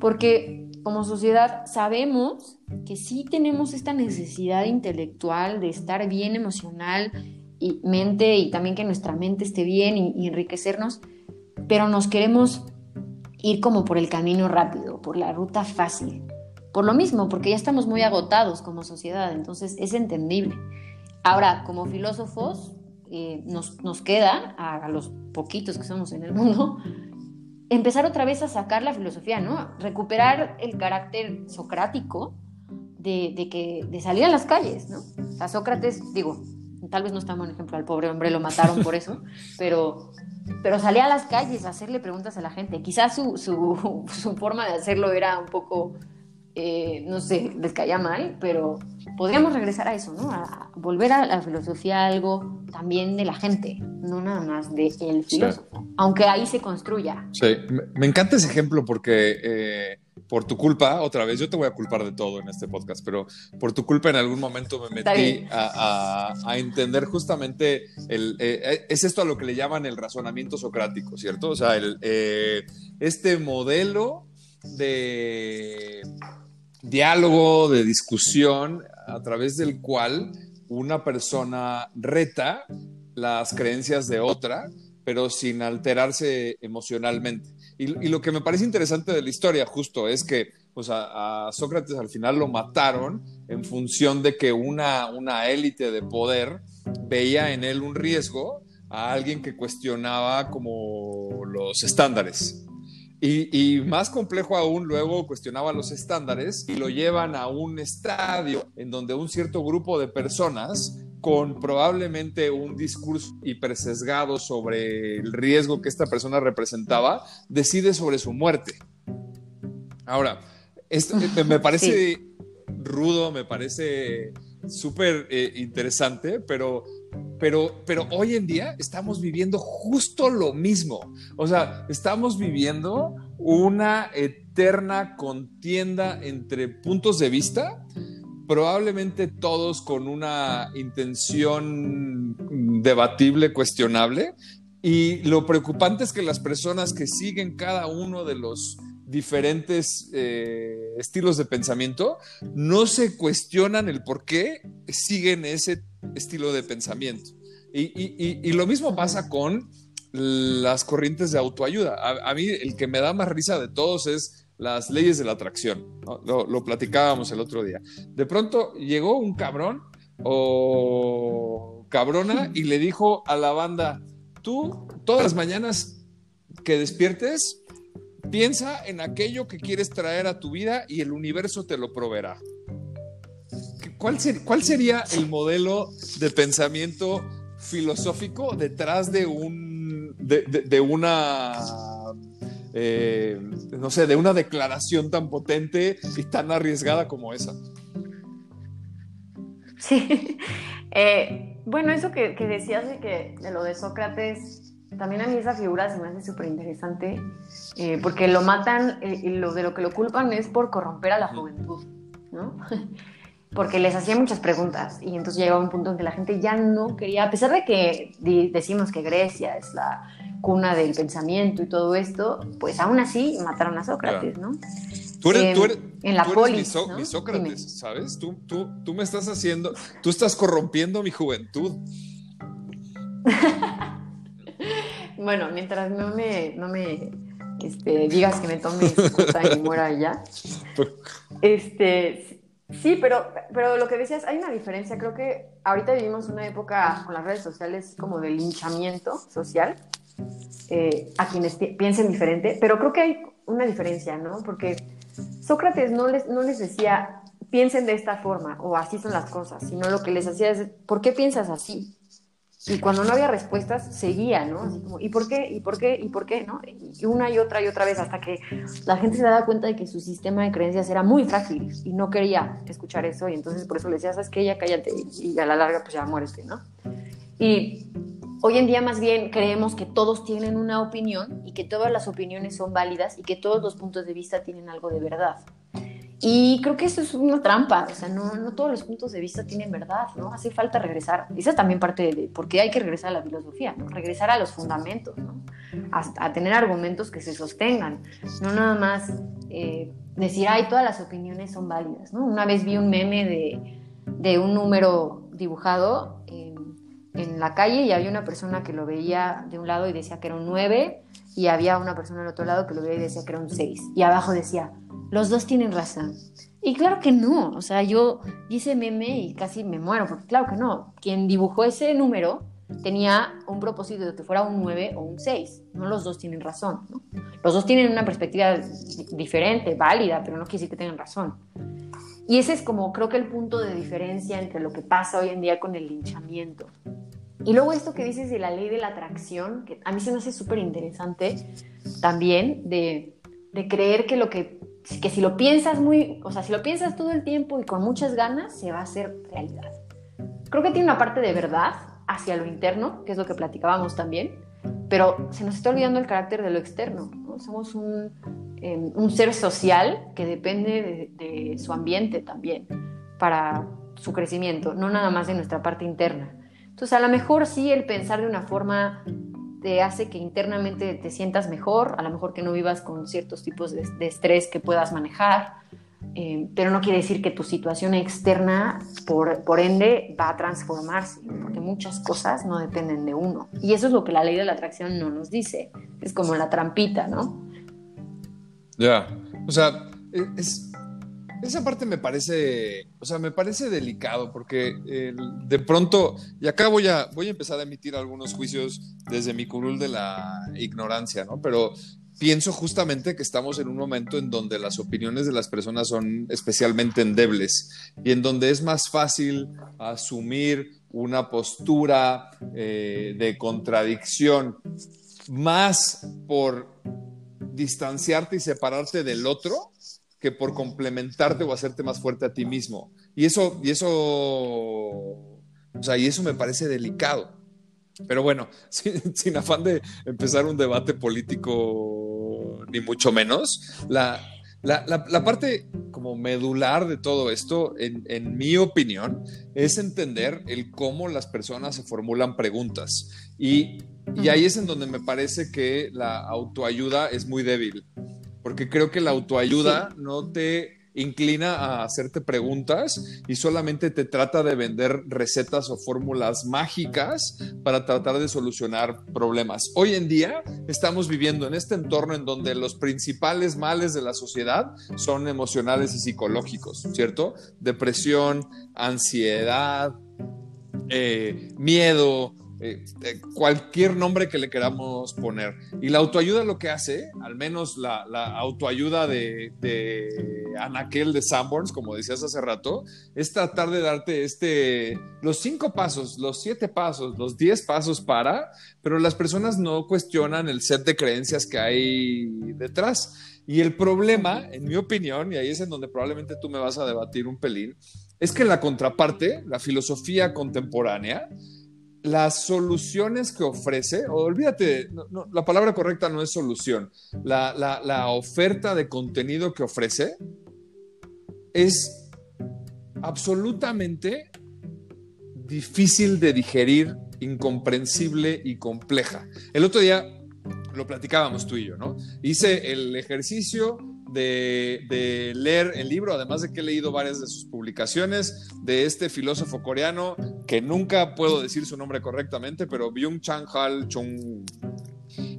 [0.00, 7.12] porque como sociedad sabemos que sí tenemos esta necesidad intelectual de estar bien emocional
[7.58, 11.00] y mente y también que nuestra mente esté bien y, y enriquecernos,
[11.68, 12.64] pero nos queremos
[13.42, 16.22] ir como por el camino rápido, por la ruta fácil.
[16.72, 20.56] Por lo mismo, porque ya estamos muy agotados como sociedad, entonces es entendible.
[21.22, 22.72] Ahora, como filósofos,
[23.10, 26.78] eh, nos, nos, queda, a, a, los poquitos que somos en el mundo,
[27.74, 29.70] empezar otra vez a sacar la filosofía, ¿no?
[29.78, 32.34] Recuperar el carácter socrático
[32.98, 34.98] de, de, que, de salir a las calles, ¿no?
[34.98, 36.42] O sea, Sócrates, digo,
[36.90, 39.22] tal vez no está buen ejemplo, al pobre hombre lo mataron por eso,
[39.58, 40.12] pero,
[40.62, 42.82] pero salía a las calles a hacerle preguntas a la gente.
[42.82, 45.94] Quizás su, su, su forma de hacerlo era un poco
[46.54, 48.78] eh, no sé, les caía mal, pero
[49.16, 50.30] podríamos regresar a eso, ¿no?
[50.30, 55.24] A volver a la filosofía algo también de la gente, no nada más de el
[55.24, 55.94] filósofo, sí.
[55.96, 57.26] aunque ahí se construya.
[57.32, 57.56] Sí,
[57.94, 61.70] me encanta ese ejemplo porque eh, por tu culpa, otra vez, yo te voy a
[61.70, 63.26] culpar de todo en este podcast, pero
[63.58, 68.84] por tu culpa en algún momento me metí a, a, a, entender justamente, el, eh,
[68.90, 71.48] es esto a lo que le llaman el razonamiento socrático, ¿cierto?
[71.48, 71.96] O sea, el,
[73.00, 74.26] este modelo
[74.76, 76.02] de
[76.82, 80.32] diálogo, de discusión, a través del cual
[80.68, 82.64] una persona reta
[83.14, 84.68] las creencias de otra,
[85.04, 87.50] pero sin alterarse emocionalmente.
[87.78, 91.52] Y, lo que me parece interesante de la historia justo es que pues a, a,
[91.52, 96.60] Sócrates al final lo mataron en función de que una, una élite de poder
[97.08, 102.64] veía en él un riesgo a alguien que cuestionaba como los estándares.
[103.24, 108.66] Y, y, más complejo aún, luego cuestionaba los estándares y lo llevan a un estadio
[108.74, 115.80] en donde un cierto grupo de personas con probablemente un discurso hipersesgado sobre el riesgo
[115.80, 118.74] que esta persona representaba, decide sobre su muerte.
[120.04, 120.40] Ahora,
[120.90, 122.34] esto me parece sí.
[122.82, 124.32] rudo, me parece
[124.68, 126.82] súper eh, interesante, pero
[127.38, 131.12] pero, pero hoy en día estamos viviendo justo lo mismo.
[131.36, 137.84] O sea, estamos viviendo una eterna contienda entre puntos de vista,
[138.46, 142.36] probablemente todos con una intención
[142.82, 144.34] debatible, cuestionable.
[144.80, 150.94] Y lo preocupante es que las personas que siguen cada uno de los diferentes eh,
[150.96, 152.18] estilos de pensamiento
[152.54, 155.82] no se cuestionan el por qué siguen ese
[156.14, 157.30] estilo de pensamiento.
[157.72, 159.70] Y, lo mismo pasa con
[160.12, 161.96] las corrientes de autoayuda.
[162.28, 165.32] A, mí el que me da más risa de todos es las leyes de la
[165.32, 166.00] atracción.
[166.24, 167.80] lo, platicábamos el otro día.
[168.08, 169.82] De pronto llegó un cabrón
[170.22, 174.02] o cabrona y le dijo a la banda,
[174.42, 176.04] tú todas las mañanas
[176.64, 177.62] que despiertes,
[178.30, 182.38] piensa en aquello que quieres traer a tu vida y el universo te lo proveerá.
[184.02, 187.24] ¿Cuál, ser, ¿Cuál, sería el modelo de pensamiento
[187.56, 191.52] filosófico detrás de un de, de, de una
[192.74, 193.40] eh,
[193.78, 197.52] no sé, de una declaración tan potente y tan arriesgada como esa?
[199.78, 200.36] Sí,
[200.90, 205.36] eh, bueno, eso que, que, decías de que de lo de Sócrates, también a mí
[205.36, 207.22] esa figura se me hace súper interesante,
[207.76, 211.20] eh, porque lo matan y lo de lo que lo culpan es por corromper a
[211.20, 211.84] la juventud,
[212.32, 212.56] ¿no?
[213.54, 216.56] porque les hacía muchas preguntas y entonces llegaba un punto en que la gente ya
[216.56, 218.14] no quería, a pesar de que
[218.52, 220.08] decimos que Grecia es la
[220.40, 224.52] cuna del pensamiento y todo esto, pues aún así mataron a Sócrates, ¿no?
[225.20, 226.96] Tú eres, eh, tú eres, en la tú polis, mi, so, ¿no?
[226.96, 227.56] mi, Sócrates, Dime.
[227.56, 228.18] ¿sabes?
[228.18, 231.76] Tú, tú, tú me estás haciendo, tú estás corrompiendo mi juventud.
[235.16, 237.12] bueno, mientras no me, no me
[237.62, 238.92] este, digas que me tome
[239.54, 240.24] y muera ya.
[241.40, 242.41] Este,
[242.80, 244.98] sí, pero, pero lo que decías, hay una diferencia.
[244.98, 249.76] Creo que ahorita vivimos una época con las redes sociales como de linchamiento social
[250.68, 254.42] eh, a quienes piensen diferente, pero creo que hay una diferencia, ¿no?
[254.44, 254.76] Porque
[255.42, 259.62] Sócrates no les, no les decía, piensen de esta forma o así son las cosas,
[259.68, 261.98] sino lo que les hacía es, ¿por qué piensas así?
[262.66, 264.62] Y cuando no había respuestas, seguía, ¿no?
[264.62, 265.48] Así como, ¿y por qué?
[265.50, 265.98] ¿Y por qué?
[266.00, 266.46] ¿Y por qué?
[266.46, 266.60] ¿no?
[266.64, 268.38] Y una y otra y otra vez hasta que
[268.86, 271.92] la gente se daba cuenta de que su sistema de creencias era muy frágil y
[271.92, 274.44] no quería escuchar eso y entonces por eso le decía, ¿sabes qué?
[274.44, 276.60] Ya cállate y a la larga pues ya muérete, ¿no?
[277.38, 277.90] Y
[278.42, 282.06] hoy en día más bien creemos que todos tienen una opinión y que todas las
[282.06, 285.36] opiniones son válidas y que todos los puntos de vista tienen algo de verdad.
[286.24, 289.18] Y creo que eso es una trampa, o sea, no, no todos los puntos de
[289.18, 290.32] vista tienen verdad, ¿no?
[290.32, 291.26] Hace falta regresar.
[291.36, 293.88] Esa es también parte de, por qué hay que regresar a la filosofía, ¿no?
[293.88, 295.42] Regresar a los fundamentos, ¿no?
[295.90, 298.02] A, tener argumentos que se sostengan,
[298.40, 299.12] no nada más
[299.50, 302.24] eh, decir, ay, todas las opiniones son válidas, ¿no?
[302.24, 306.22] Una vez vi un meme de, de un número dibujado
[307.14, 310.20] en la calle y había una persona que lo veía de un lado y decía
[310.20, 311.02] que era un 9
[311.34, 313.50] y había una persona del otro lado que lo veía y decía que era un
[313.50, 314.72] 6 y abajo decía
[315.12, 316.14] los dos tienen razón.
[316.62, 320.46] Y claro que no, o sea, yo hice meme y casi me muero, porque claro
[320.48, 320.94] que no.
[321.02, 322.44] Quien dibujó ese número
[322.82, 325.64] tenía un propósito de que fuera un 9 o un 6.
[325.74, 326.86] No los dos tienen razón.
[327.44, 328.56] Los dos tienen una perspectiva
[329.12, 331.34] diferente, válida, pero no quiere decir que tengan razón.
[332.26, 335.28] Y ese es como creo que el punto de diferencia entre lo que pasa hoy
[335.28, 336.68] en día con el linchamiento.
[337.44, 340.10] Y luego esto que dices de la ley de la atracción, que a mí se
[340.10, 341.36] me hace súper interesante
[342.00, 343.12] también, de
[343.68, 347.10] creer que lo que que si lo piensas muy, o sea, si lo piensas todo
[347.10, 349.72] el tiempo y con muchas ganas, se va a hacer realidad.
[350.50, 351.74] Creo que tiene una parte de verdad
[352.06, 354.40] hacia lo interno, que es lo que platicábamos también,
[354.88, 357.10] pero se nos está olvidando el carácter de lo externo.
[357.38, 358.12] Somos un,
[358.60, 362.66] em, un, ser social que depende de, de su ambiente también
[363.18, 366.34] para su crecimiento, no nada más de nuestra parte interna.
[366.64, 369.04] Entonces, a lo mejor sí el pensar de una forma
[369.62, 373.42] te hace que internamente te sientas mejor, a lo mejor que no vivas con ciertos
[373.42, 375.54] tipos de, estrés que puedas manejar,
[376.14, 381.20] eh, pero no quiere decir que tu situación externa, por, por ende, va a transformarse,
[381.42, 383.48] porque muchas cosas no dependen de uno.
[383.62, 385.70] Y eso es lo que la ley de la atracción no nos dice,
[386.00, 387.40] es como la trampita, ¿no?
[388.76, 389.06] Ya,
[389.46, 390.71] o sea, e, es,
[391.42, 394.74] esa parte me parece, o sea, me parece delicado porque
[395.46, 399.46] de pronto, y acá voy a, voy a empezar a emitir algunos juicios desde mi
[399.46, 401.40] curul de la ignorancia, ¿no?
[401.40, 401.74] Pero
[402.18, 406.26] pienso justamente que estamos en un momento en donde las opiniones de las personas son
[406.28, 407.70] especialmente endebles
[408.04, 414.58] y en donde es más fácil asumir una postura eh, de contradicción
[415.28, 416.68] más por
[417.52, 419.72] distanciarte y separarte del otro
[420.22, 422.92] que por complementarte o hacerte más fuerte a ti mismo.
[423.16, 427.32] Y eso, y eso, o sea, y eso me parece delicado.
[428.06, 434.20] Pero bueno, sin, afán de empezar un debate político, ni mucho menos, la,
[434.62, 439.24] la, parte como medular de todo esto, en, en, mi opinión,
[439.56, 443.10] es entender el cómo las personas se formulan preguntas.
[443.38, 443.78] Y,
[444.14, 447.84] y ahí es en donde me parece que la autoayuda es muy débil
[448.42, 454.42] porque creo que la autoayuda no te inclina a hacerte preguntas y solamente te trata
[454.42, 459.70] de vender recetas o fórmulas mágicas para tratar de solucionar problemas.
[459.74, 464.14] Hoy en día estamos viviendo en este entorno en donde los principales males de la
[464.14, 467.34] sociedad son emocionales y psicológicos, ¿cierto?
[467.60, 469.94] Depresión, ansiedad,
[470.90, 475.56] eh, miedo, eh, eh, cualquier nombre que le queramos poner.
[475.80, 478.04] Y la autoayuda lo que hace, al menos la,
[478.38, 480.08] autoayuda de, de,
[480.60, 482.84] Anaquel de Sanborns, como decías hace rato,
[483.16, 488.52] es tratar de darte este, los cinco pasos, los siete pasos, los diez pasos para,
[488.80, 493.40] pero las personas no cuestionan el set de creencias que hay detrás.
[493.44, 496.78] Y el problema, en mi opinión, y ahí es en donde probablemente tú me vas
[496.78, 497.76] a debatir un pelín,
[498.20, 501.28] es que la contraparte, la filosofía contemporánea,
[502.02, 504.90] las soluciones que ofrece, olvídate,
[505.32, 506.90] la palabra correcta no es solución,
[507.24, 510.16] la, oferta de contenido que ofrece
[511.54, 512.10] es
[513.02, 514.30] absolutamente
[515.34, 519.28] difícil de digerir, incomprensible y compleja.
[519.52, 520.04] El otro día
[520.74, 521.96] lo platicábamos tú y yo, ¿no?
[522.22, 523.78] Hice el ejercicio
[524.12, 529.08] de, leer el libro, además de que he leído varias de sus publicaciones, de este
[529.08, 534.44] filósofo coreano, que nunca puedo decir su nombre correctamente, pero Byung Chang Hal Chung,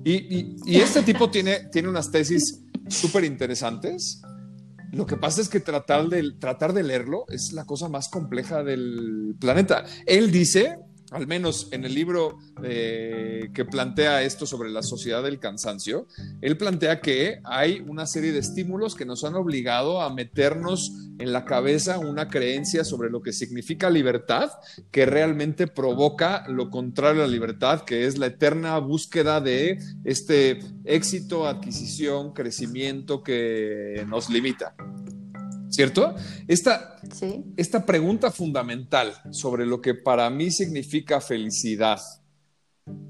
[0.04, 4.22] Y, y, este tipo tiene, tiene unas tesis súper interesantes.
[4.92, 8.64] Lo que pasa es que tratar de, tratar de leerlo es la cosa más compleja
[8.64, 9.86] del planeta.
[10.06, 10.78] Él dice
[11.14, 16.08] al menos en el libro eh, que plantea esto sobre la sociedad del cansancio,
[16.42, 21.32] él plantea que hay una serie de estímulos que nos han obligado a meternos en
[21.32, 24.50] la cabeza una creencia sobre lo que significa libertad,
[24.92, 30.60] que realmente provoca lo contrario a la libertad, que es la eterna búsqueda de este
[30.84, 34.76] éxito, adquisición, crecimiento que nos limita.
[35.74, 36.16] ¿Cierto?
[36.48, 36.98] Esta,
[37.58, 42.00] esta pregunta fundamental sobre lo que para mí significa felicidad,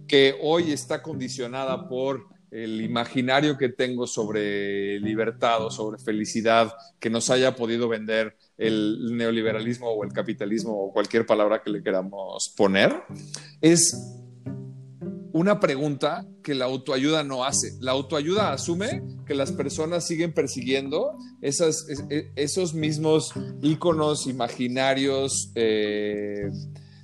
[0.08, 7.10] que hoy está condicionada por el imaginario que tengo sobre libertad o sobre felicidad que
[7.10, 12.54] nos haya podido vender el neoliberalismo o el capitalismo o cualquier palabra que le queramos
[12.56, 12.94] poner,
[13.60, 14.23] es
[15.34, 17.74] una pregunta que la autoayuda no hace.
[17.82, 21.52] La autoayuda asume que las personas siguen persiguiendo e,
[22.36, 26.50] esos mismos íconos imaginarios, eh,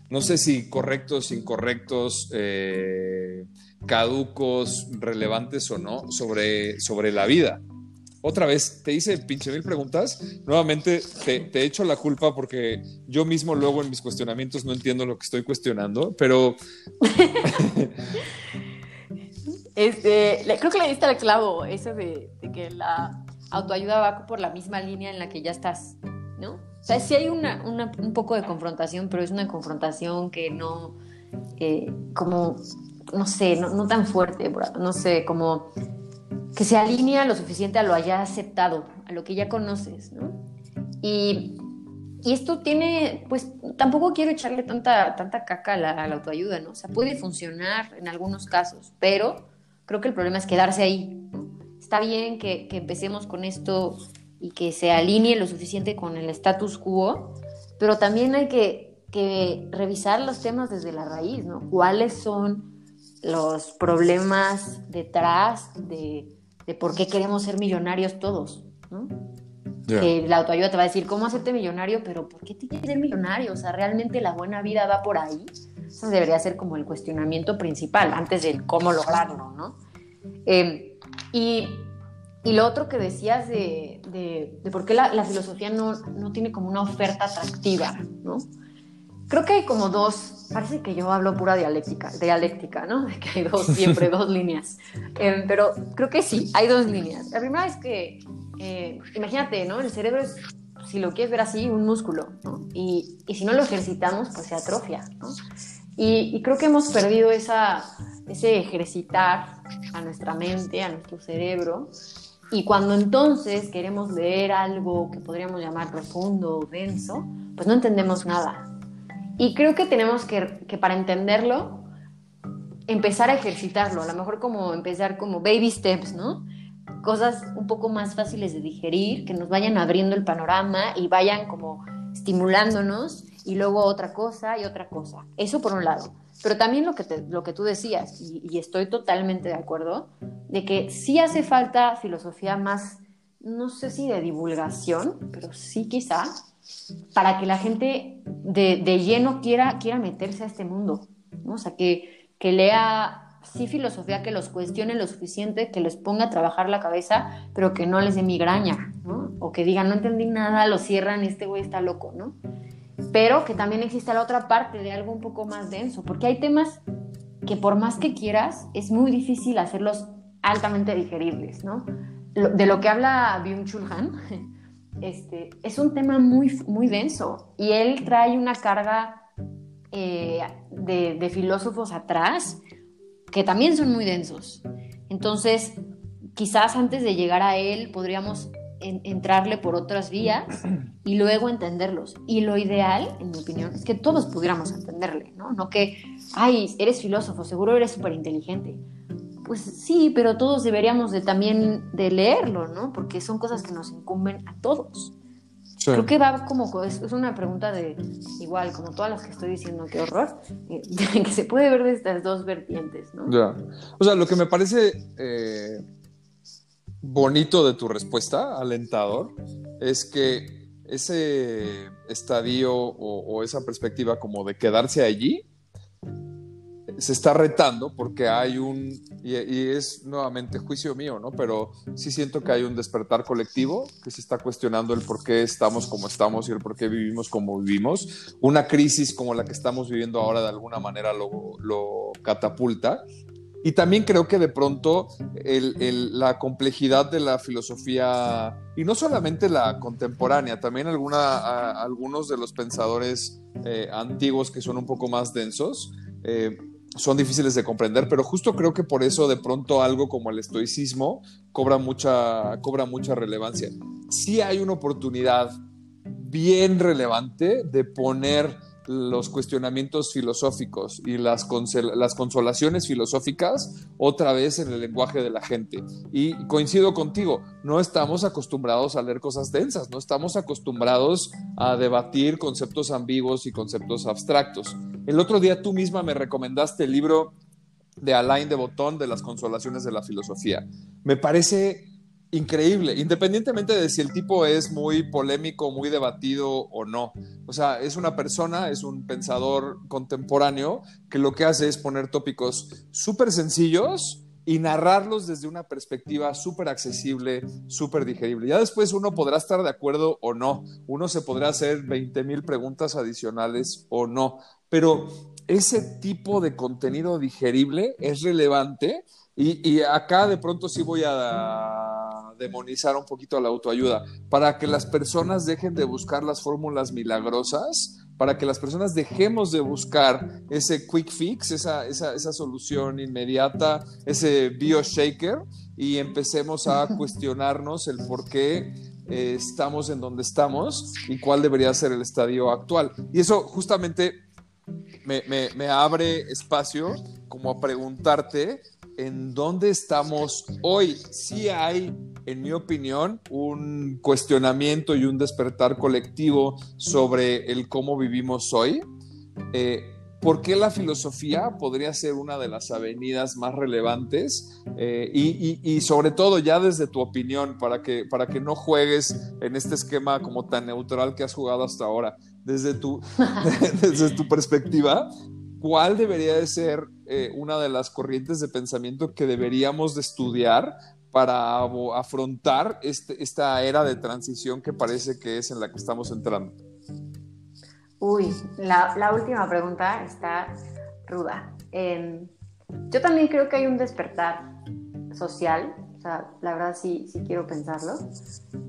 [0.10, 3.46] no sé si correctos, incorrectos, eh,
[3.88, 7.62] caducos, relevantes o no, sobre, sobre la vida
[8.22, 10.22] otra vez, te hice pinche mil preguntas.
[10.46, 15.06] Nuevamente te, te echo la culpa porque yo mismo luego en mis cuestionamientos no entiendo
[15.06, 16.56] lo que estoy cuestionando, pero...
[19.76, 24.50] este, creo que le diste al clavo eso de, que la autoayuda va por la
[24.50, 25.96] misma línea en la que ya estás,
[26.40, 26.56] ¿no?
[26.56, 30.98] O sea, sí hay una, un poco de confrontación, pero es una confrontación que no,
[31.58, 32.58] eh, como,
[33.14, 35.72] no sé, no, no tan fuerte, no sé, como
[36.60, 40.34] que se alinea lo suficiente a lo haya aceptado, a lo que ya conoces, ¿no?
[41.02, 41.58] Y,
[42.22, 46.72] y esto tiene, pues tampoco quiero echarle tanta, tanta caca a la, autoayuda, ¿no?
[46.72, 49.48] O sea, puede funcionar en algunos casos, pero
[49.86, 51.30] creo que el problema es quedarse ahí.
[51.80, 53.98] Está bien que, que empecemos con esto
[54.42, 57.36] y que se alinee lo suficiente con el status quo,
[57.80, 61.70] pero también hay que, que revisar los temas desde la raíz, ¿no?
[61.70, 62.84] ¿Cuáles son
[63.24, 66.38] los problemas detrás de
[66.70, 69.08] de por qué queremos ser millonarios todos, ¿no?
[69.88, 72.04] Que la autoayuda te va a decir, ¿cómo hacerte millonario?
[72.04, 73.54] Pero ¿por qué te quieres ser millonario?
[73.54, 75.44] O sea, ¿realmente la buena vida va por ahí?
[75.88, 79.78] Eso debería ser como el cuestionamiento principal, antes del cómo lograrlo, ¿no?
[80.46, 80.92] Em,
[81.34, 81.68] y,
[82.44, 86.52] y, lo otro que decías de, de, por qué la, la filosofía no, no, tiene
[86.52, 88.38] como una oferta atractiva, ¿no?
[89.30, 93.06] Creo que hay como dos, parece que yo hablo pura dialéctica, dialéctica, ¿no?
[93.06, 94.80] De que hay dos, siempre dos líneas.
[95.20, 97.30] Em, pero creo que sí, hay dos líneas.
[97.30, 98.20] La primera es que,
[98.60, 99.80] eh, imagínate, ¿no?
[99.80, 100.36] El cerebro es,
[100.88, 102.68] si lo quieres ver así, un músculo, ¿no?
[102.74, 105.30] Y, y si no lo ejercitamos, pues se atrofia, ¿no?
[105.96, 107.84] Y, y creo que hemos perdido esa,
[108.28, 109.62] ese ejercitar
[109.94, 111.90] a nuestra mente, a nuestro cerebro.
[112.52, 118.26] Y cuando entonces queremos leer algo que podríamos llamar profundo o denso, pues no entendemos
[118.26, 118.69] nada,
[119.40, 121.86] y creo que tenemos que, que, para entenderlo,
[122.88, 126.46] empezar a ejercitarlo, a lo mejor como empezar como baby steps, ¿no?
[127.04, 131.48] Cosas un poco más fáciles de digerir, que nos vayan abriendo el panorama y vayan
[131.48, 135.26] como estimulándonos y luego otra cosa y otra cosa.
[135.38, 136.14] Eso por un lado.
[136.44, 140.10] Pero también lo que, lo que tú decías, y, y estoy totalmente de acuerdo,
[140.50, 142.98] de que sí hace falta filosofía más,
[143.40, 146.26] no sé si de divulgación, pero sí quizá,
[147.14, 151.08] para que la gente de, lleno quiera, quiera meterse a este mundo,
[151.44, 151.54] ¿no?
[151.54, 156.26] O sea, que, que lea sí filosofía que los cuestione lo suficiente, que les ponga
[156.26, 159.32] a trabajar la cabeza, pero que no les dé migraña, ¿no?
[159.40, 162.36] O que digan, no entendí nada, lo cierran, este güey está loco, ¿no?
[163.12, 166.40] Pero que también exista la otra parte de algo un poco más denso, porque hay
[166.40, 166.82] temas
[167.48, 170.08] que por más que quieras, es muy difícil hacerlos
[170.42, 171.86] altamente digeribles, ¿no?
[172.34, 174.59] De lo que habla Byung-Chul Han,
[175.02, 179.24] este, es un tema muy, muy denso y él trae una carga
[179.92, 182.62] eh, de, filósofos atrás
[183.32, 184.62] que también son muy densos.
[185.10, 185.74] Entonces,
[186.36, 190.64] quizás antes de llegar a él podríamos entrarle por otras vías
[191.06, 192.16] y luego entenderlos.
[192.28, 195.52] Y lo ideal, en mi opinión, es que todos pudiéramos entenderle, ¿no?
[195.52, 196.02] No que,
[196.36, 198.78] ay, eres filósofo, seguro eres súper inteligente
[199.50, 202.94] pues sí, pero todos deberíamos de también de leerlo, ¿no?
[202.94, 205.12] Porque son cosas que nos incumben a todos.
[205.84, 207.96] Creo que va como, es, una pregunta de,
[208.40, 210.40] igual, como todas las que estoy diciendo, qué horror,
[210.70, 210.84] eh,
[211.26, 213.28] que se puede ver de estas dos vertientes, ¿no?
[213.32, 213.56] Ya.
[213.98, 215.84] O sea, lo que me parece eh,
[217.02, 219.34] bonito de tu respuesta, alentador,
[219.82, 225.50] es que ese estadio o esa perspectiva como de quedarse allí,
[227.00, 231.32] se está retando porque hay un, y, es nuevamente juicio mío, ¿no?
[231.32, 235.42] Pero sí siento que hay un despertar colectivo que se está cuestionando el por qué
[235.42, 238.36] estamos como estamos y el por qué vivimos como vivimos.
[238.42, 241.30] Una crisis como la que estamos viviendo ahora de alguna manera lo,
[241.60, 243.04] lo catapulta.
[243.62, 245.10] Y también creo que de pronto
[245.44, 252.54] la complejidad de la filosofía, y no solamente la contemporánea, también alguna, algunos de los
[252.54, 255.92] pensadores eh, antiguos que son un poco más densos,
[256.24, 256.58] eh,
[256.96, 260.40] son difíciles de comprender, pero justo creo que por eso de pronto algo como el
[260.40, 261.22] estoicismo
[261.52, 263.70] cobra mucha, cobra mucha relevancia.
[264.10, 265.52] Sí hay una oportunidad
[266.04, 268.56] bien relevante de poner
[268.90, 271.48] los cuestionamientos filosóficos y las,
[271.94, 275.84] las consolaciones filosóficas otra vez en el lenguaje de la gente.
[276.12, 282.40] Y coincido contigo, no estamos acostumbrados a leer cosas densas, no estamos acostumbrados a debatir
[282.40, 284.76] conceptos ambiguos y conceptos abstractos.
[285.06, 287.34] El otro día tú misma me recomendaste el libro
[287.96, 290.68] de Alain de Botón de las consolaciones de la filosofía.
[291.04, 291.89] Me parece
[292.32, 297.14] increíble, independientemente de si el tipo es muy polémico, muy debatido o no.
[297.46, 302.12] O sea, es una persona, es un pensador contemporáneo que lo que hace es poner
[302.12, 308.48] tópicos súper sencillos y narrarlos desde una perspectiva súper accesible, súper digerible.
[308.48, 312.44] Ya después uno podrá estar de acuerdo o no, uno se podrá hacer 20 mil
[312.44, 315.08] preguntas adicionales o no, pero
[315.48, 319.04] ese tipo de contenido digerible es relevante
[319.42, 324.68] y, acá de pronto sí voy a demonizar un poquito a la autoayuda, para que
[324.68, 330.42] las personas dejen de buscar las fórmulas milagrosas, para que las personas dejemos de buscar
[330.50, 335.40] ese quick fix, esa, esa, solución inmediata, ese bioshaker,
[335.78, 338.74] y empecemos a cuestionarnos el por qué
[339.08, 342.92] eh, estamos en donde estamos y cuál debería ser el estadio actual.
[343.14, 344.16] Y eso justamente
[345.06, 345.24] me,
[345.56, 346.94] me abre espacio
[347.30, 348.62] como a preguntarte
[349.00, 350.98] en dónde estamos hoy.
[351.10, 351.96] Sí hay,
[352.26, 358.82] en mi opinión, un cuestionamiento y un despertar colectivo sobre el cómo vivimos hoy.
[359.54, 364.62] Eh, ¿Por qué la filosofía podría ser una de las avenidas más relevantes?
[364.78, 369.56] Eh, y, sobre todo, ya desde tu opinión, para que, para que no juegues en
[369.56, 373.00] este esquema como tan neutral que has jugado hasta ahora, desde tu,
[373.82, 375.10] desde tu perspectiva,
[375.60, 380.78] ¿cuál debería de ser eh, una de las corrientes de pensamiento que deberíamos de estudiar
[381.12, 381.64] para
[381.96, 386.54] afrontar este, esta era de transición que parece que es en la que estamos entrando?
[388.00, 390.54] Uy, la, última pregunta está
[391.08, 391.54] ruda.
[391.72, 392.28] Em,
[392.90, 394.64] yo también creo que hay un despertar
[395.14, 398.00] social o sea, la verdad sí, sí quiero pensarlo.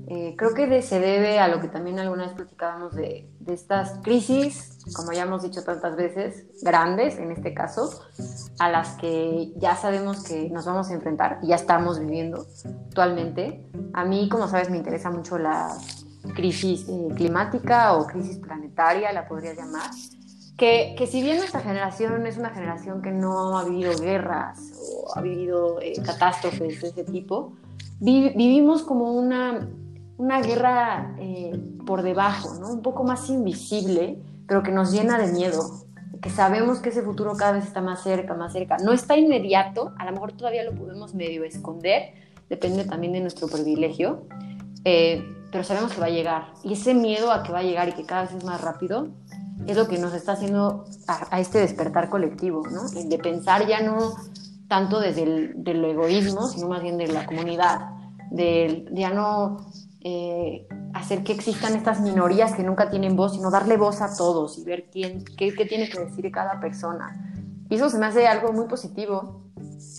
[0.07, 3.99] Eh, creo que se debe a lo que también alguna vez platicábamos de, de, estas
[4.03, 8.03] crisis, como ya hemos dicho tantas veces, grandes en este caso,
[8.59, 12.45] a las que ya sabemos que nos vamos a enfrentar y ya estamos viviendo
[12.89, 13.65] actualmente.
[13.93, 15.73] A mí, como sabes, me interesa mucho la
[16.35, 19.89] crisis eh, climática o crisis planetaria, la podría llamar
[20.57, 25.17] que, que, si bien nuestra generación es una generación que no ha vivido guerras o
[25.17, 27.53] ha vivido eh, catástrofes de ese tipo,
[27.99, 29.67] vivimos como una,
[30.17, 32.69] una guerra eh, por debajo, ¿no?
[32.71, 35.63] un poco más invisible, pero que nos llena de miedo,
[36.21, 38.77] que sabemos que ese futuro cada vez está más cerca, más cerca.
[38.77, 42.13] No está inmediato, a lo mejor todavía lo podemos medio esconder,
[42.49, 44.27] depende también de nuestro privilegio,
[44.85, 46.53] eh, pero sabemos que va a llegar.
[46.63, 49.09] Y ese miedo a que va a llegar y que cada vez es más rápido,
[49.67, 52.87] es lo que nos está haciendo a, este despertar colectivo, ¿no?
[52.89, 54.13] de pensar ya no
[54.67, 57.89] tanto desde el del egoísmo, sino más bien de la comunidad,
[58.29, 59.57] de ya no
[60.03, 64.57] eh, hacer que existan estas minorías que nunca tienen voz, sino darle voz a todos
[64.57, 67.43] y ver quién, qué, qué tiene que decir cada persona.
[67.69, 69.41] Y eso se me hace algo muy positivo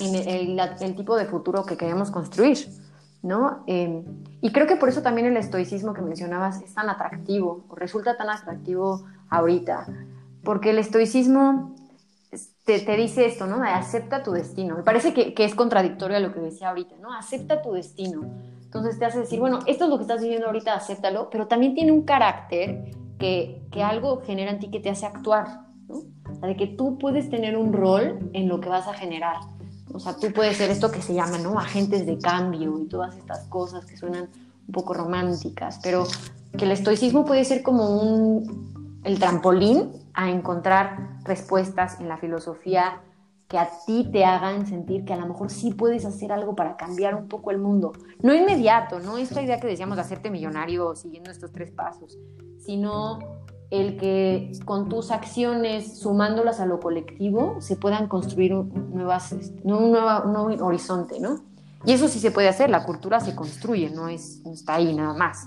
[0.00, 2.58] en el, el, tipo de futuro que queremos construir,
[3.22, 3.62] ¿no?
[3.66, 4.04] Eh,
[4.40, 8.16] y creo que por eso también el estoicismo que mencionabas es tan atractivo, o resulta
[8.16, 9.86] tan atractivo ahorita,
[10.44, 11.74] porque el estoicismo
[12.64, 13.62] te, te dice esto, ¿no?
[13.62, 14.76] acepta tu destino.
[14.76, 17.12] Me parece que, que, es contradictorio a lo que decía ahorita, ¿no?
[17.12, 18.22] Acepta tu destino.
[18.62, 21.74] Entonces te hace decir, bueno, esto es lo que estás viviendo ahorita, acéptalo, pero también
[21.74, 26.02] tiene un carácter que, que algo genera en ti que te hace actuar, ¿no?
[26.30, 29.36] O sea, de que tú puedes tener un rol en lo que vas a generar.
[29.92, 31.58] O sea, tú puedes ser esto que se llama, ¿no?
[31.58, 34.28] Agentes de cambio y todas estas cosas que suenan
[34.66, 36.04] un poco románticas, pero
[36.56, 38.71] que el estoicismo puede ser como un,
[39.04, 43.02] el trampolín a encontrar respuestas en la filosofía
[43.48, 46.76] que a ti te hagan sentir que a lo mejor sí puedes hacer algo para
[46.76, 47.92] cambiar un poco el mundo.
[48.22, 52.18] No inmediato, no esta idea que decíamos de hacerte millonario siguiendo estos tres pasos,
[52.58, 53.18] sino
[53.70, 59.32] el que con tus acciones, sumándolas a lo colectivo, se puedan construir un, nuevas,
[59.64, 61.42] un, nuevo, horizonte, ¿no?
[61.84, 65.14] Y eso sí se puede hacer, la cultura se construye, no, es, está ahí nada
[65.14, 65.46] más.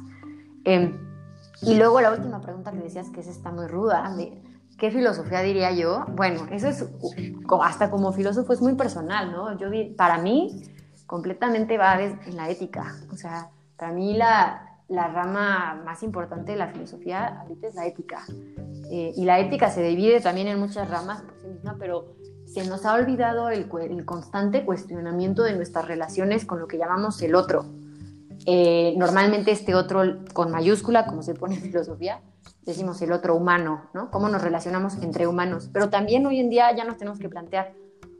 [0.64, 1.15] Em,
[1.66, 4.42] y luego la última pregunta que decías, que es está muy ruda, de
[4.78, 6.06] qué filosofía diría yo.
[6.10, 6.86] Bueno, eso es,
[7.62, 9.58] hasta como filósofo es muy personal, ¿no?
[9.58, 10.64] Yo, para mí,
[11.06, 12.96] completamente va en la ética.
[13.12, 17.86] O sea, para mí la, la rama más importante de la filosofía ahorita es la
[17.86, 18.24] ética.
[18.92, 22.68] Eh, y la ética se divide también en muchas ramas por sí misma, pero se
[22.68, 27.36] nos ha olvidado el, el constante cuestionamiento de nuestras relaciones con lo que llamamos el
[27.36, 27.66] otro.
[28.46, 32.22] Eh, normalmente este otro con mayúscula, como se pone en filosofía,
[32.66, 34.12] decimos el otro humano, ¿no?
[34.12, 35.70] Cómo nos relacionamos entre humanos.
[35.72, 37.74] Pero también hoy en día ya nos tenemos que plantear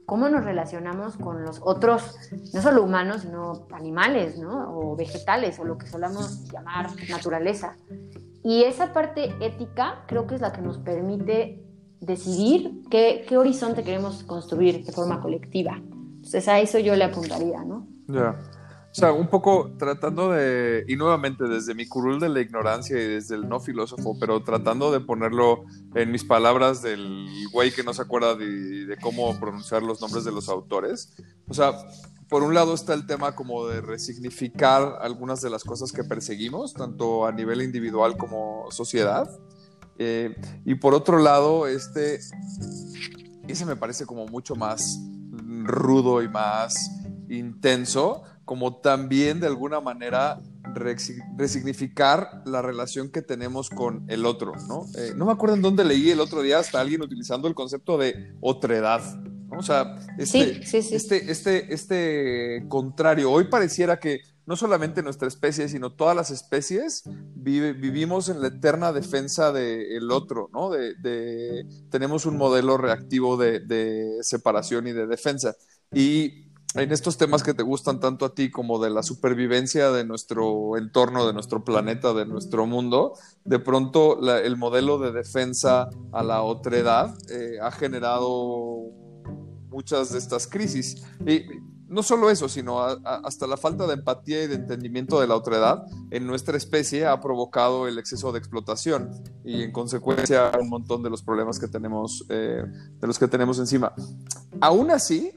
[0.06, 2.16] cómo nos relacionamos con los otros,
[2.54, 4.78] no solo humanos, sino animales, ¿no?
[4.78, 7.78] O vegetales, o lo que solamos llamar naturaleza.
[8.44, 11.64] Y esa parte ética creo que es la que nos permite
[12.00, 15.82] decidir qué, qué horizonte queremos construir de forma colectiva.
[16.16, 17.88] Entonces a eso yo le apuntaría, ¿no?
[18.08, 18.36] Ya.
[18.96, 23.06] O sea, un poco tratando de, y nuevamente desde mi curul de la ignorancia y
[23.06, 25.66] desde el no filósofo, pero tratando de ponerlo
[25.96, 30.32] en mis palabras del güey que no se acuerda de, cómo pronunciar los nombres de
[30.32, 31.14] los autores.
[31.50, 31.74] O sea,
[32.30, 36.74] por un lado está el tema como de resignificar algunas de las cosas que perseguimos,
[36.74, 39.30] tanto a nivel individual como sociedad.
[40.00, 40.34] Eh,
[40.64, 42.22] y por otro lado, este,
[43.46, 44.98] ese me parece como mucho más
[45.66, 46.92] rudo y más
[47.28, 50.40] intenso, como también de alguna manera
[51.38, 54.86] resignificar la relación que tenemos con el otro, ¿no?
[54.98, 57.98] Eh, no me acuerdo en dónde leí el otro día hasta alguien utilizando el concepto
[57.98, 59.02] de otredad,
[59.50, 59.60] ¿no?
[59.60, 65.94] O sea, este, este, este, este contrario, hoy pareciera que no solamente nuestra especie, sino
[65.94, 67.04] todas las especies
[67.36, 70.70] vivimos en la eterna defensa del otro, ¿no?
[70.70, 75.56] De, tenemos un modelo reactivo de, de separación y de defensa.
[75.92, 76.45] Y
[76.76, 80.78] en estos temas que te gustan tanto a ti como de la supervivencia de nuestro
[80.78, 83.14] entorno, de nuestro planeta, de nuestro mundo,
[83.46, 88.92] de pronto el modelo de defensa a la otredad eh, ha generado
[89.70, 91.04] muchas de estas crisis.
[91.26, 91.46] Y
[91.88, 95.86] no solo eso, sino hasta la falta de empatía y de entendimiento de la otredad
[96.12, 99.12] en nuestra especie ha provocado el exceso de explotación
[99.44, 102.64] y en consecuencia un montón de los problemas que tenemos, eh,
[103.00, 103.94] de los que tenemos encima.
[104.60, 105.32] Aún así,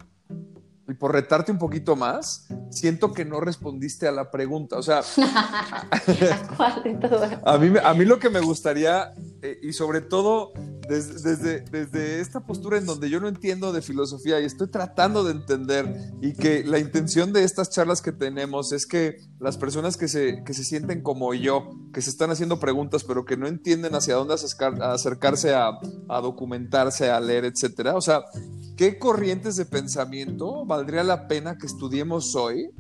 [0.89, 4.78] y por retarte un poquito más, siento que no respondiste a la pregunta.
[4.78, 5.01] O sea,
[7.45, 9.12] ¿A, mí, a mí lo que me gustaría,
[9.43, 10.53] eh, y sobre todo
[10.89, 15.32] desde, desde, esta postura en donde yo no entiendo de filosofía y estoy tratando de
[15.32, 20.09] entender, y que la intención de estas charlas que tenemos es que las personas que
[20.09, 23.95] se, que se sienten como yo, que se están haciendo preguntas, pero que no entienden
[23.95, 25.78] hacia dónde acercarse a,
[26.09, 27.95] a documentarse, a leer, etcétera.
[27.97, 28.24] O sea,
[28.78, 32.70] ¿Qué corrientes de pensamiento valdría la pena que estudiemos hoy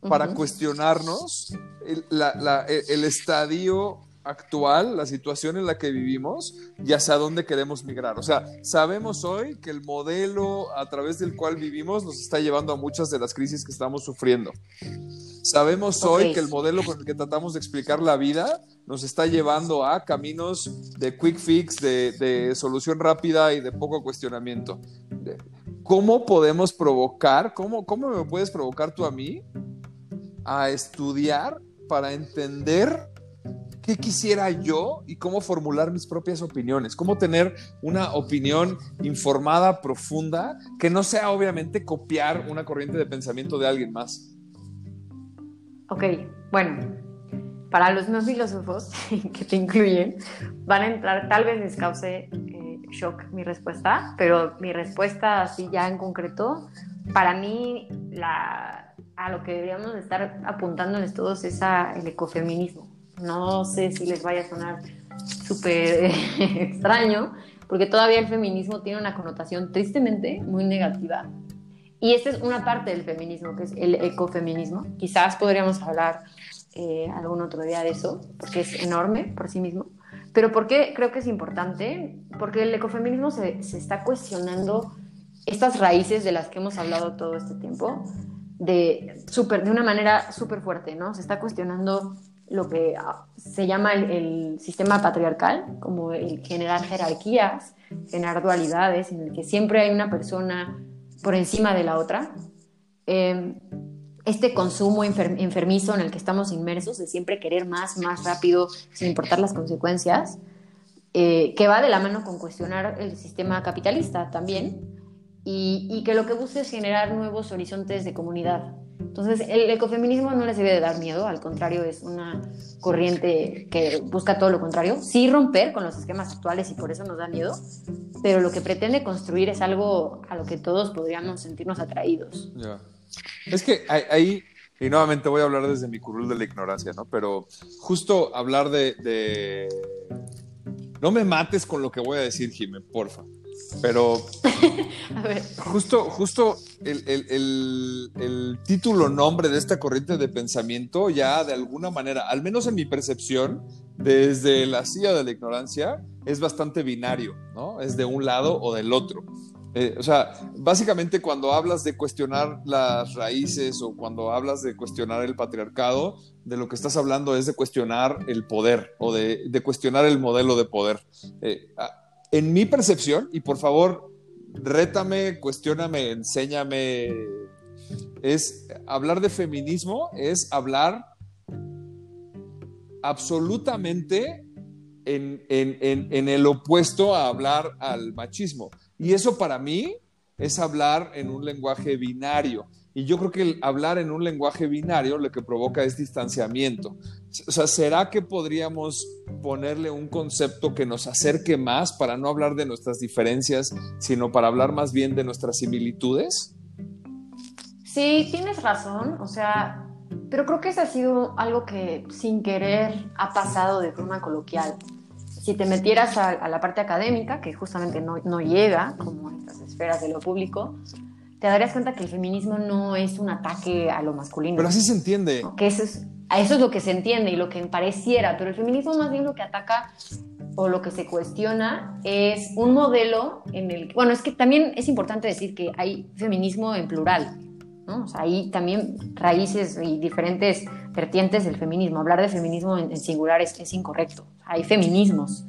[0.00, 1.52] para cuestionarnos
[1.84, 6.54] el, estadio actual, la situación en la que vivimos
[6.84, 8.18] y hacia dónde queremos migrar.
[8.18, 12.74] O sea, sabemos hoy que el modelo a través del cual vivimos nos está llevando
[12.74, 14.52] a muchas de las crisis que estamos sufriendo.
[15.42, 19.24] Sabemos hoy que el modelo con el que tratamos de explicar la vida nos está
[19.24, 24.78] llevando a caminos de quick fix, de, solución rápida y de poco cuestionamiento.
[25.82, 29.42] ¿Cómo podemos provocar, cómo, cómo me puedes provocar tú a mí
[30.44, 33.08] a estudiar para entender
[33.82, 40.58] qué quisiera yo y cómo formular mis propias opiniones, cómo tener una opinión informada, profunda,
[40.78, 44.36] que no sea obviamente copiar una corriente de pensamiento de alguien más.
[45.88, 46.04] Ok,
[46.52, 46.80] bueno,
[47.70, 48.90] para los no filósofos
[49.32, 50.16] que te incluyen,
[50.64, 55.68] van a entrar, tal vez les cause eh, shock mi respuesta, pero mi respuesta así
[55.72, 56.68] ya en concreto,
[57.14, 62.97] para mí la, a lo que deberíamos estar apuntándoles todos es al ecofeminismo.
[63.20, 64.78] No sé si les vaya a sonar
[65.46, 66.04] súper
[66.38, 67.32] extraño,
[67.68, 71.28] porque todavía el feminismo tiene una connotación tristemente muy negativa
[72.00, 74.86] y esta es una parte del feminismo, que es el ecofeminismo.
[74.98, 76.24] Quizás podríamos hablar
[76.74, 79.86] eh, algún otro día de eso, porque es enorme por sí mismo.
[80.32, 82.16] Pero ¿por qué creo que es importante?
[82.38, 84.92] Porque el ecofeminismo se, se está cuestionando
[85.46, 88.04] estas raíces de las que hemos hablado todo este tiempo
[88.58, 91.14] de, super, de una manera súper fuerte, ¿no?
[91.14, 92.14] Se está cuestionando
[92.50, 97.74] lo que ah, se llama el, sistema patriarcal, como el generar jerarquías,
[98.10, 100.82] generar dualidades, en el que siempre hay una persona
[101.22, 102.32] por encima de la otra.
[103.06, 103.60] Em,
[104.24, 109.08] este consumo enfermizo en el que estamos inmersos, de siempre querer más, más rápido, sin
[109.08, 110.38] importar las consecuencias,
[111.14, 114.98] eh, que va de la mano con cuestionar el sistema capitalista también,
[115.44, 118.74] y, que lo que busca es generar nuevos horizontes de comunidad.
[119.00, 122.42] Entonces, el ecofeminismo no les debe de dar miedo, al contrario, es una
[122.80, 127.04] corriente que busca todo lo contrario, sí romper con los esquemas actuales y por eso
[127.04, 127.56] nos da miedo,
[128.22, 132.52] pero lo que pretende construir es algo a lo que todos podríamos sentirnos atraídos.
[132.56, 132.80] Ya.
[133.46, 134.42] Es que ahí,
[134.80, 137.04] y nuevamente voy a hablar desde mi curul de la ignorancia, ¿no?
[137.04, 137.46] Pero
[137.80, 139.68] justo hablar de, de...
[141.00, 143.22] No me mates con lo que voy a decir, Jimé, porfa.
[143.82, 144.26] Pero
[145.58, 152.42] justo, justo el, título nombre de esta corriente de pensamiento ya de alguna manera, al
[152.42, 153.62] menos en mi percepción,
[153.96, 157.80] desde la silla de la ignorancia, es bastante binario, ¿no?
[157.80, 159.24] Es de un lado o del otro.
[159.74, 165.24] Eh, o sea, básicamente cuando hablas de cuestionar las raíces o cuando hablas de cuestionar
[165.24, 170.06] el patriarcado, de lo que estás hablando es de cuestionar el poder o de, cuestionar
[170.06, 171.00] el modelo de poder.
[171.42, 171.68] Eh,
[172.30, 174.12] en mi percepción, y por favor,
[174.54, 177.08] rétame, cuestióname, enséñame,
[178.22, 181.04] es hablar de feminismo, es hablar
[183.02, 184.44] absolutamente
[185.04, 188.70] en, en, el opuesto a hablar al machismo.
[188.98, 189.96] Y eso para mí
[190.36, 192.66] es hablar en un lenguaje binario.
[192.98, 196.96] Y yo creo que el hablar en un lenguaje binario lo que provoca es distanciamiento.
[197.46, 199.06] O sea, ¿será que podríamos
[199.40, 204.48] ponerle un concepto que nos acerque más para no hablar de nuestras diferencias, sino para
[204.48, 206.56] hablar más bien de nuestras similitudes?
[207.84, 209.16] Sí, tienes razón.
[209.20, 209.86] O sea,
[210.28, 214.74] pero creo que eso ha sido algo que sin querer ha pasado de forma coloquial.
[215.28, 219.60] Si te metieras a, la parte académica, que justamente no, no llega, como en las
[219.60, 220.74] esferas de lo público,
[221.40, 224.56] te darías cuenta que el feminismo no es un ataque a lo masculino.
[224.56, 225.44] Pero así se entiende.
[225.56, 228.56] Que eso es, eso es lo que se entiende y lo que pareciera, pero el
[228.56, 229.92] feminismo más bien lo que ataca
[230.56, 234.88] o lo que se cuestiona es un modelo en el bueno, es que también es
[234.88, 237.38] importante decir que hay feminismo en plural,
[237.86, 238.04] ¿no?
[238.04, 242.00] O sea, hay también raíces y diferentes vertientes del feminismo.
[242.00, 244.26] Hablar de feminismo en, singular es, es incorrecto.
[244.44, 245.44] Hay feminismos.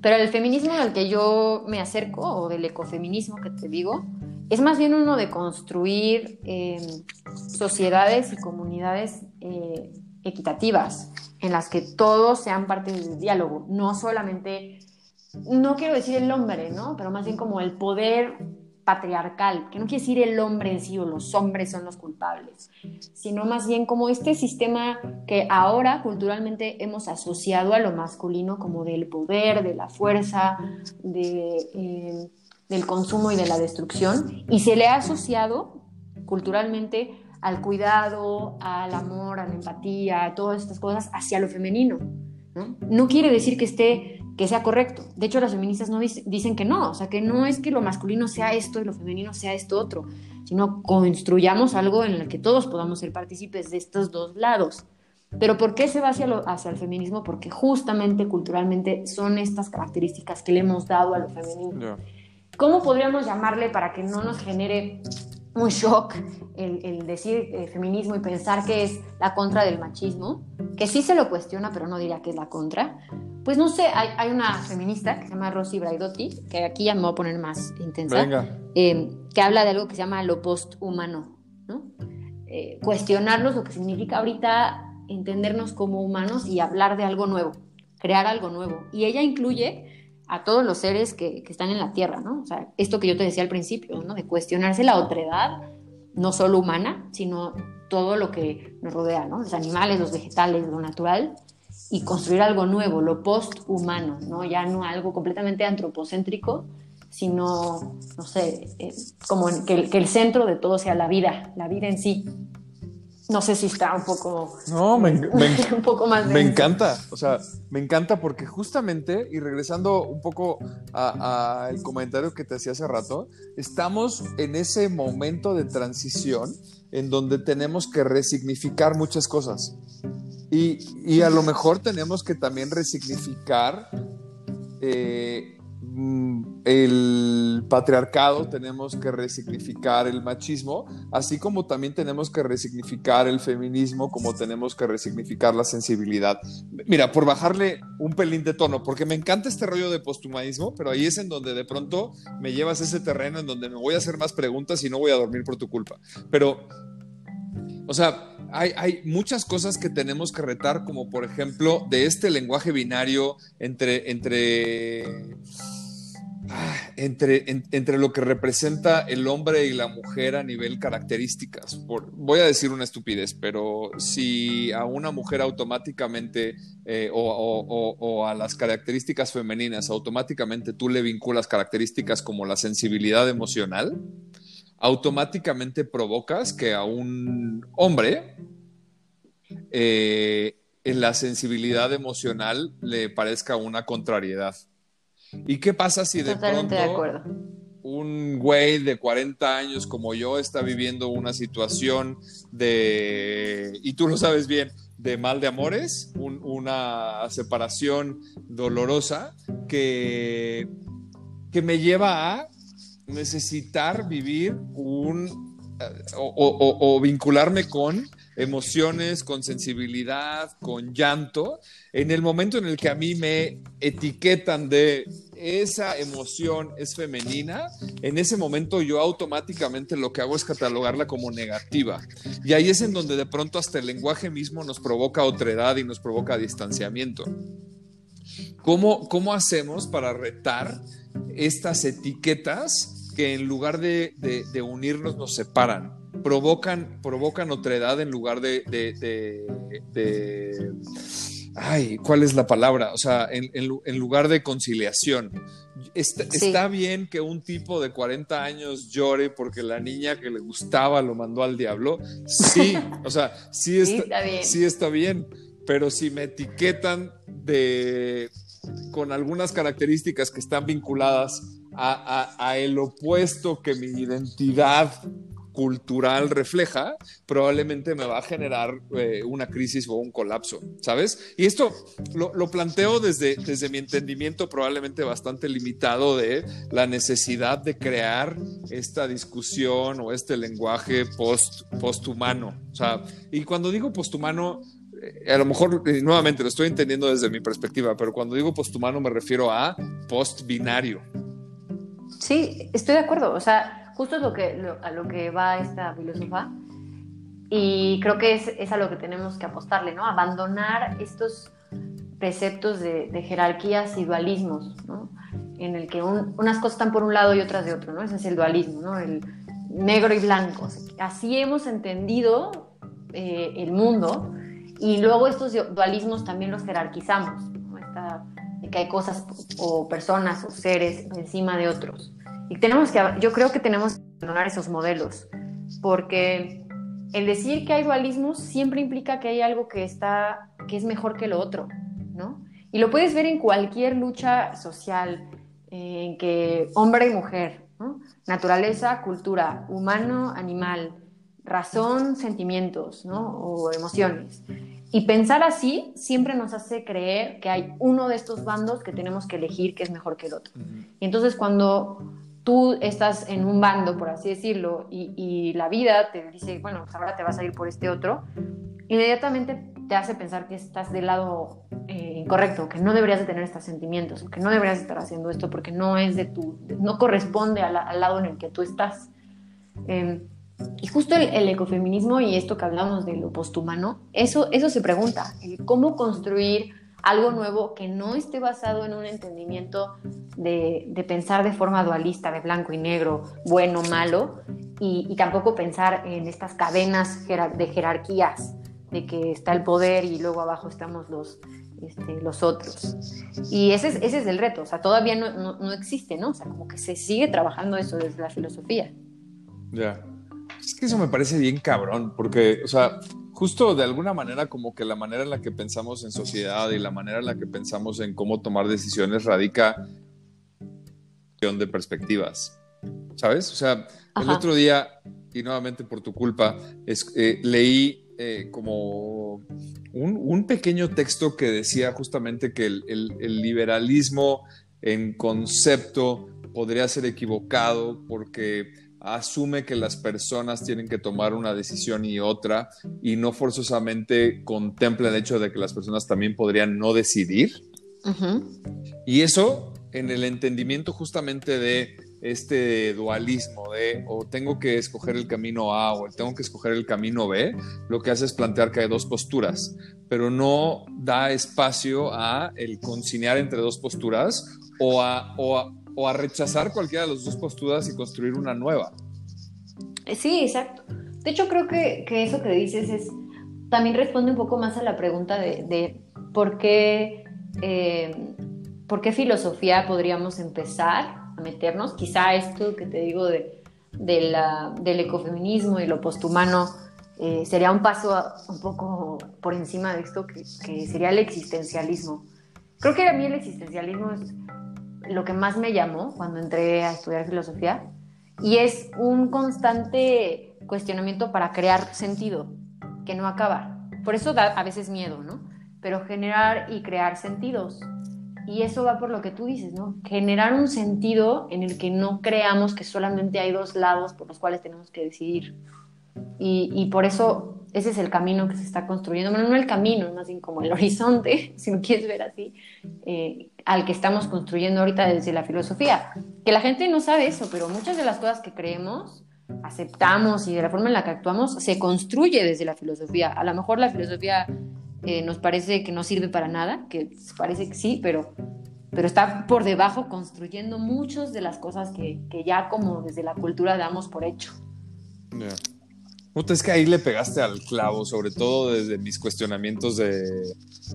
[0.00, 4.06] Pero el feminismo al que yo me acerco, o del ecofeminismo que te digo,
[4.50, 7.04] es más bien uno de construir em,
[7.48, 9.92] sociedades y comunidades eh,
[10.24, 14.80] equitativas en las que todos sean parte del diálogo, no solamente,
[15.48, 16.96] no quiero decir el hombre, ¿no?
[16.96, 18.36] Pero más bien como el poder
[18.84, 22.70] patriarcal, que no quiere decir el hombre en sí o los hombres son los culpables,
[23.14, 24.98] sino más bien como este sistema
[25.28, 30.58] que ahora culturalmente hemos asociado a lo masculino como del poder, de la fuerza,
[31.04, 31.68] de...
[31.72, 32.39] Em,
[32.70, 35.82] del consumo y de la destrucción y se le ha asociado
[36.24, 41.98] culturalmente al cuidado, al amor, a la empatía, a todas estas cosas hacia lo femenino.
[42.54, 42.76] ¿no?
[42.80, 45.04] no quiere decir que esté que sea correcto.
[45.16, 47.82] De hecho, las feministas no dicen que no, o sea, que no es que lo
[47.82, 50.06] masculino sea esto y lo femenino sea esto otro,
[50.44, 54.86] sino construyamos algo en el que todos podamos ser partícipes de estos dos lados.
[55.38, 57.22] Pero ¿por qué se va hacia, el feminismo?
[57.22, 61.98] Porque justamente culturalmente son estas características que le hemos dado a lo femenino.
[62.60, 65.00] ¿Cómo podríamos llamarle para que no nos genere
[65.54, 66.14] un shock
[66.56, 70.44] el, decir eh, feminismo y pensar que es la contra del machismo?
[70.76, 72.98] Que sí se lo cuestiona, pero no diría que es la contra.
[73.44, 77.00] Pues no sé, hay, una feminista que se llama Rosy Braidotti, que aquí ya me
[77.00, 78.28] voy a poner más intensa,
[78.74, 81.84] eh, que habla de algo que se llama lo posthumano, ¿no?
[82.46, 87.52] Eh, cuestionarnos lo que significa ahorita entendernos como humanos y hablar de algo nuevo,
[87.98, 88.84] crear algo nuevo.
[88.92, 89.99] Y ella incluye
[90.30, 92.42] a todos los seres que, están en la Tierra, ¿no?
[92.42, 94.14] O sea, esto que yo te decía al principio, ¿no?
[94.14, 95.72] De cuestionarse la otredad,
[96.14, 97.54] no solo humana, sino
[97.88, 99.40] todo lo que nos rodea, ¿no?
[99.40, 101.34] Los animales, los vegetales, lo natural,
[101.90, 104.44] y construir algo nuevo, lo post-humano, ¿no?
[104.44, 106.64] Ya no algo completamente antropocéntrico,
[107.08, 108.94] sino, no sé, eh,
[109.26, 112.24] como que, que el centro de todo sea la vida, la vida en sí,
[113.30, 114.58] no sé si está un poco.
[114.68, 115.12] No, me,
[115.76, 116.26] un poco más.
[116.26, 117.38] Me encanta, o sea,
[117.70, 120.58] me encanta porque justamente, y regresando un poco
[120.92, 126.52] al comentario que te hacía hace rato, estamos en ese momento de transición
[126.90, 129.76] en donde tenemos que resignificar muchas cosas.
[130.50, 133.88] Y, y a lo mejor tenemos que también resignificar
[134.80, 135.56] eh,
[136.64, 144.10] el patriarcado, tenemos que resignificar el machismo, así como también tenemos que resignificar el feminismo,
[144.10, 146.38] como tenemos que resignificar la sensibilidad.
[146.86, 150.90] Mira, por bajarle un pelín de tono, porque me encanta este rollo de posthumanismo, pero
[150.90, 153.98] ahí es en donde de pronto me llevas ese terreno en donde me voy a
[153.98, 155.98] hacer más preguntas y no voy a dormir por tu culpa.
[156.30, 156.68] Pero,
[157.86, 162.72] o sea, hay, muchas cosas que tenemos que retar, como por ejemplo de este lenguaje
[162.72, 165.04] binario entre, entre
[166.52, 171.76] Ah, entre, entre lo que representa el hombre y la mujer a nivel características.
[171.76, 178.34] Por, voy a decir una estupidez, pero si a una mujer automáticamente eh, o, a
[178.34, 184.00] las características femeninas automáticamente tú le vinculas características como la sensibilidad emocional,
[184.80, 188.34] automáticamente provocas que a un hombre
[189.70, 194.56] eh, en la sensibilidad emocional le parezca una contrariedad.
[195.46, 196.74] ¿Y qué pasa si de pronto
[197.82, 202.18] un güey de 40 años como yo está viviendo una situación
[202.50, 209.34] de, y tú lo sabes bien, de mal de amores, una separación dolorosa
[209.66, 210.68] que,
[211.50, 212.48] que me lleva a
[213.10, 215.50] necesitar vivir un
[216.16, 221.60] o, vincularme con emociones, con sensibilidad, con llanto,
[221.92, 225.04] en el momento en el que a mí me etiquetan de
[225.36, 227.66] esa emoción es femenina,
[228.02, 232.00] en ese momento yo automáticamente lo que hago es catalogarla como negativa.
[232.44, 235.84] Y ahí es en donde de pronto hasta el lenguaje mismo nos provoca otredad y
[235.84, 237.24] nos provoca distanciamiento.
[238.62, 240.80] ¿Cómo, cómo hacemos para retar
[241.34, 244.14] estas etiquetas que en lugar de,
[244.62, 245.94] unirnos nos separan,
[246.24, 250.72] provocan, provocan otredad en lugar de, de,
[251.54, 252.94] ay, ¿cuál es la palabra?
[252.94, 255.32] O sea, en, lugar de conciliación.
[255.94, 261.02] Está, bien que un tipo de 40 años llore porque la niña que le gustaba
[261.02, 261.98] lo mandó al diablo.
[262.26, 264.44] Sí, o sea, sí está, bien.
[264.44, 265.26] sí está bien.
[265.66, 268.30] Pero si me etiquetan de
[268.92, 274.92] con algunas características que están vinculadas a, el opuesto que mi identidad
[275.52, 276.96] cultural refleja,
[277.26, 281.34] probablemente me va a generar eh, una crisis o un colapso, ¿sabes?
[281.36, 281.72] Y esto
[282.14, 288.36] lo, planteo desde, desde mi entendimiento probablemente bastante limitado de la necesidad de crear
[288.70, 292.54] esta discusión o este lenguaje post, posthumano.
[292.72, 294.60] O sea, y cuando digo posthumano,
[295.02, 299.00] eh, a lo mejor nuevamente lo estoy entendiendo desde mi perspectiva, pero cuando digo posthumano
[299.00, 299.76] me refiero a
[300.08, 301.02] postbinario.
[302.20, 303.32] Sí, estoy de acuerdo.
[303.32, 306.50] O sea, justo es lo que, a lo que va esta filósofa.
[307.48, 310.06] Y creo que es, es, a lo que tenemos que apostarle, ¿no?
[310.06, 311.50] Abandonar estos
[312.20, 315.08] preceptos de, jerarquías y dualismos, ¿no?
[315.58, 318.02] En el que unas cosas están por un lado y otras de otro, ¿no?
[318.02, 318.98] Ese es el dualismo, ¿no?
[318.98, 319.20] El
[319.70, 320.68] negro y blanco.
[320.98, 322.76] Así hemos entendido
[323.12, 324.32] eh, el mundo
[324.78, 327.42] y luego estos dualismos también los jerarquizamos,
[328.70, 329.24] que hay cosas
[329.58, 332.12] o personas o seres encima de otros.
[332.48, 335.28] Y tenemos yo creo que tenemos que abandonar esos modelos,
[335.80, 336.66] porque
[337.12, 341.16] el decir que hay dualismos siempre implica que hay algo que está, que es mejor
[341.16, 341.68] que lo otro,
[342.12, 342.44] ¿no?
[342.72, 345.28] Y lo puedes ver en cualquier lucha social,
[345.70, 347.66] en que hombre y mujer,
[348.26, 350.94] naturaleza, cultura, humano, animal,
[351.44, 353.38] razón, sentimientos, ¿no?
[353.38, 354.42] O emociones.
[354.92, 359.26] Y pensar así siempre nos hace creer que hay uno de estos bandos que tenemos
[359.26, 360.52] que elegir que es mejor que el otro.
[360.98, 361.98] Y entonces cuando
[362.42, 366.94] tú estás en un bando, por así decirlo, y, la vida te dice, bueno, pues
[366.94, 368.24] ahora te vas a ir por este otro,
[368.88, 373.42] inmediatamente te hace pensar que estás del lado eh, incorrecto, que no deberías de tener
[373.42, 377.60] estos sentimientos, que no deberías estar haciendo esto porque no es de tu, no corresponde
[377.60, 379.10] al, lado en el que tú estás.
[379.86, 380.22] Em,
[380.80, 385.34] y justo el, ecofeminismo y esto que hablamos de lo posthumano, eso, eso se pregunta,
[385.64, 389.96] cómo construir algo nuevo que no esté basado en un entendimiento
[390.36, 394.42] de, pensar de forma dualista, de blanco y negro, bueno, malo,
[394.78, 398.54] y, y tampoco pensar en estas cadenas de jerarquías,
[398.90, 401.38] de que está el poder y luego abajo estamos los,
[401.82, 402.96] este, los otros.
[403.50, 406.30] Y ese es, ese es el reto, o sea, todavía no, no, no, existe, ¿no?
[406.30, 408.92] O sea, como que se sigue trabajando eso desde la filosofía.
[409.72, 410.04] Ya.
[410.60, 413.00] Es que eso me parece bien cabrón, porque, o sea,
[413.32, 416.78] justo de alguna manera como que la manera en la que pensamos en sociedad y
[416.78, 419.86] la manera en la que pensamos en cómo tomar decisiones radica
[421.40, 422.60] de perspectivas,
[423.16, 423.50] ¿sabes?
[423.50, 423.88] O sea,
[424.20, 424.88] el otro día,
[425.32, 429.36] y nuevamente por tu culpa, es, eh, leí eh, como
[429.94, 434.42] un, un, pequeño texto que decía justamente que el, el, el liberalismo
[434.82, 442.04] en concepto podría ser equivocado porque asume que las personas tienen que tomar una decisión
[442.04, 442.70] y otra
[443.02, 447.50] y no forzosamente contempla el hecho de que las personas también podrían no decidir.
[449.06, 455.26] Y eso en el entendimiento justamente de este dualismo de o tengo que escoger el
[455.26, 457.56] camino A o tengo que escoger el camino B,
[457.88, 459.74] lo que hace es plantear que hay dos posturas,
[460.08, 465.72] pero no da espacio a el conciliar entre dos posturas o a, o a
[466.12, 468.92] rechazar cualquiera de las dos posturas y construir una nueva.
[470.16, 470.82] Sí, exacto.
[470.88, 473.08] De hecho, creo que, eso que dices es
[473.68, 476.00] también responde un poco más a la pregunta de,
[476.32, 477.24] por qué
[477.62, 478.34] eh,
[478.90, 481.04] por qué filosofía podríamos empezar
[481.36, 481.94] a meternos.
[481.94, 483.62] Quizá esto que te digo de,
[483.92, 486.68] del ecofeminismo y lo posthumano
[487.20, 492.24] eh, sería un paso un poco por encima de esto que, que sería el existencialismo.
[492.80, 494.32] Creo que a mí el existencialismo es
[495.10, 497.82] lo que más me llamó cuando entré a estudiar filosofía
[498.42, 502.46] y es un constante cuestionamiento para crear sentido,
[503.04, 503.88] que no acaba.
[504.04, 505.40] Por eso da a veces miedo, ¿no?
[505.82, 507.80] Pero generar y crear sentidos.
[508.46, 509.96] Y eso va por lo que tú dices, ¿no?
[510.04, 514.38] Generar un sentido en el que no creamos que solamente hay dos lados por los
[514.38, 515.56] cuales tenemos que decidir.
[516.38, 519.30] Y, y por eso ese es el camino que se está construyendo.
[519.30, 522.54] Bueno, no el camino, más bien como el horizonte, si lo quieres ver así,
[523.06, 526.12] eh, al que estamos construyendo ahorita desde la filosofía.
[526.44, 529.24] Que la gente no sabe eso, pero muchas de las cosas que creemos,
[529.62, 533.28] aceptamos y de la forma en la que actuamos, se construye desde la filosofía.
[533.28, 534.46] A lo mejor la filosofía
[535.02, 538.34] eh, nos parece que no sirve para nada, que parece que sí, pero,
[538.90, 543.34] pero está por debajo construyendo muchas de las cosas que, que ya como desde la
[543.34, 544.52] cultura damos por hecho.
[546.54, 550.22] es que ahí le pegaste al clavo, sobre todo desde mis cuestionamientos de,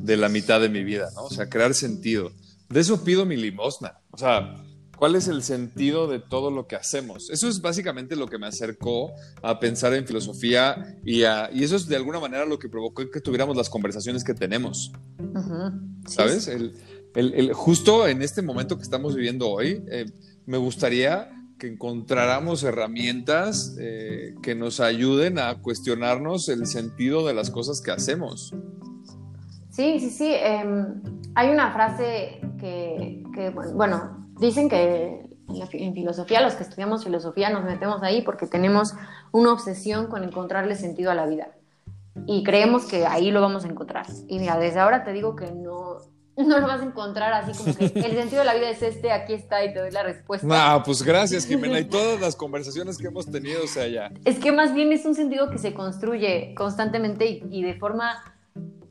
[0.01, 1.24] de la mitad de mi vida, ¿no?
[1.24, 2.32] O sea, crear sentido.
[2.76, 4.01] De eso pido mi limosna.
[4.11, 4.53] O sea,
[4.97, 7.30] ¿cuál es el sentido de todo lo que hacemos?
[7.30, 11.88] Eso es básicamente lo que me acercó a pensar en filosofía y, y eso es
[11.88, 14.91] de alguna manera lo que provocó que tuviéramos las conversaciones que tenemos.
[16.05, 16.49] ¿Sabes?
[16.49, 20.07] El, justo en este momento que estamos viviendo hoy, eh,
[20.45, 27.51] me gustaría que encontráramos herramientas eh, que nos ayuden a cuestionarnos el sentido de las
[27.51, 28.53] cosas que hacemos.
[29.71, 30.34] Sí, sí, sí.
[30.34, 31.01] Em,
[31.36, 33.24] hay una frase que,
[33.74, 35.30] bueno, dicen que
[35.74, 38.94] en, filosofía, los que estudiamos filosofía nos metemos ahí porque tenemos
[39.32, 41.50] una obsesión con encontrarle sentido a la vida.
[42.26, 44.08] Y creemos que ahí lo vamos a encontrar.
[44.28, 45.98] Y mira, desde ahora te digo que no,
[46.38, 49.12] no lo vas a encontrar así como que el sentido de la vida es este,
[49.12, 50.48] aquí está y te doy la respuesta.
[50.48, 51.80] No, pues gracias, Jimena.
[51.82, 54.10] Y todas las conversaciones que hemos tenido, o sea, ya.
[54.24, 58.35] Es que más bien es un sentido que se construye constantemente y de forma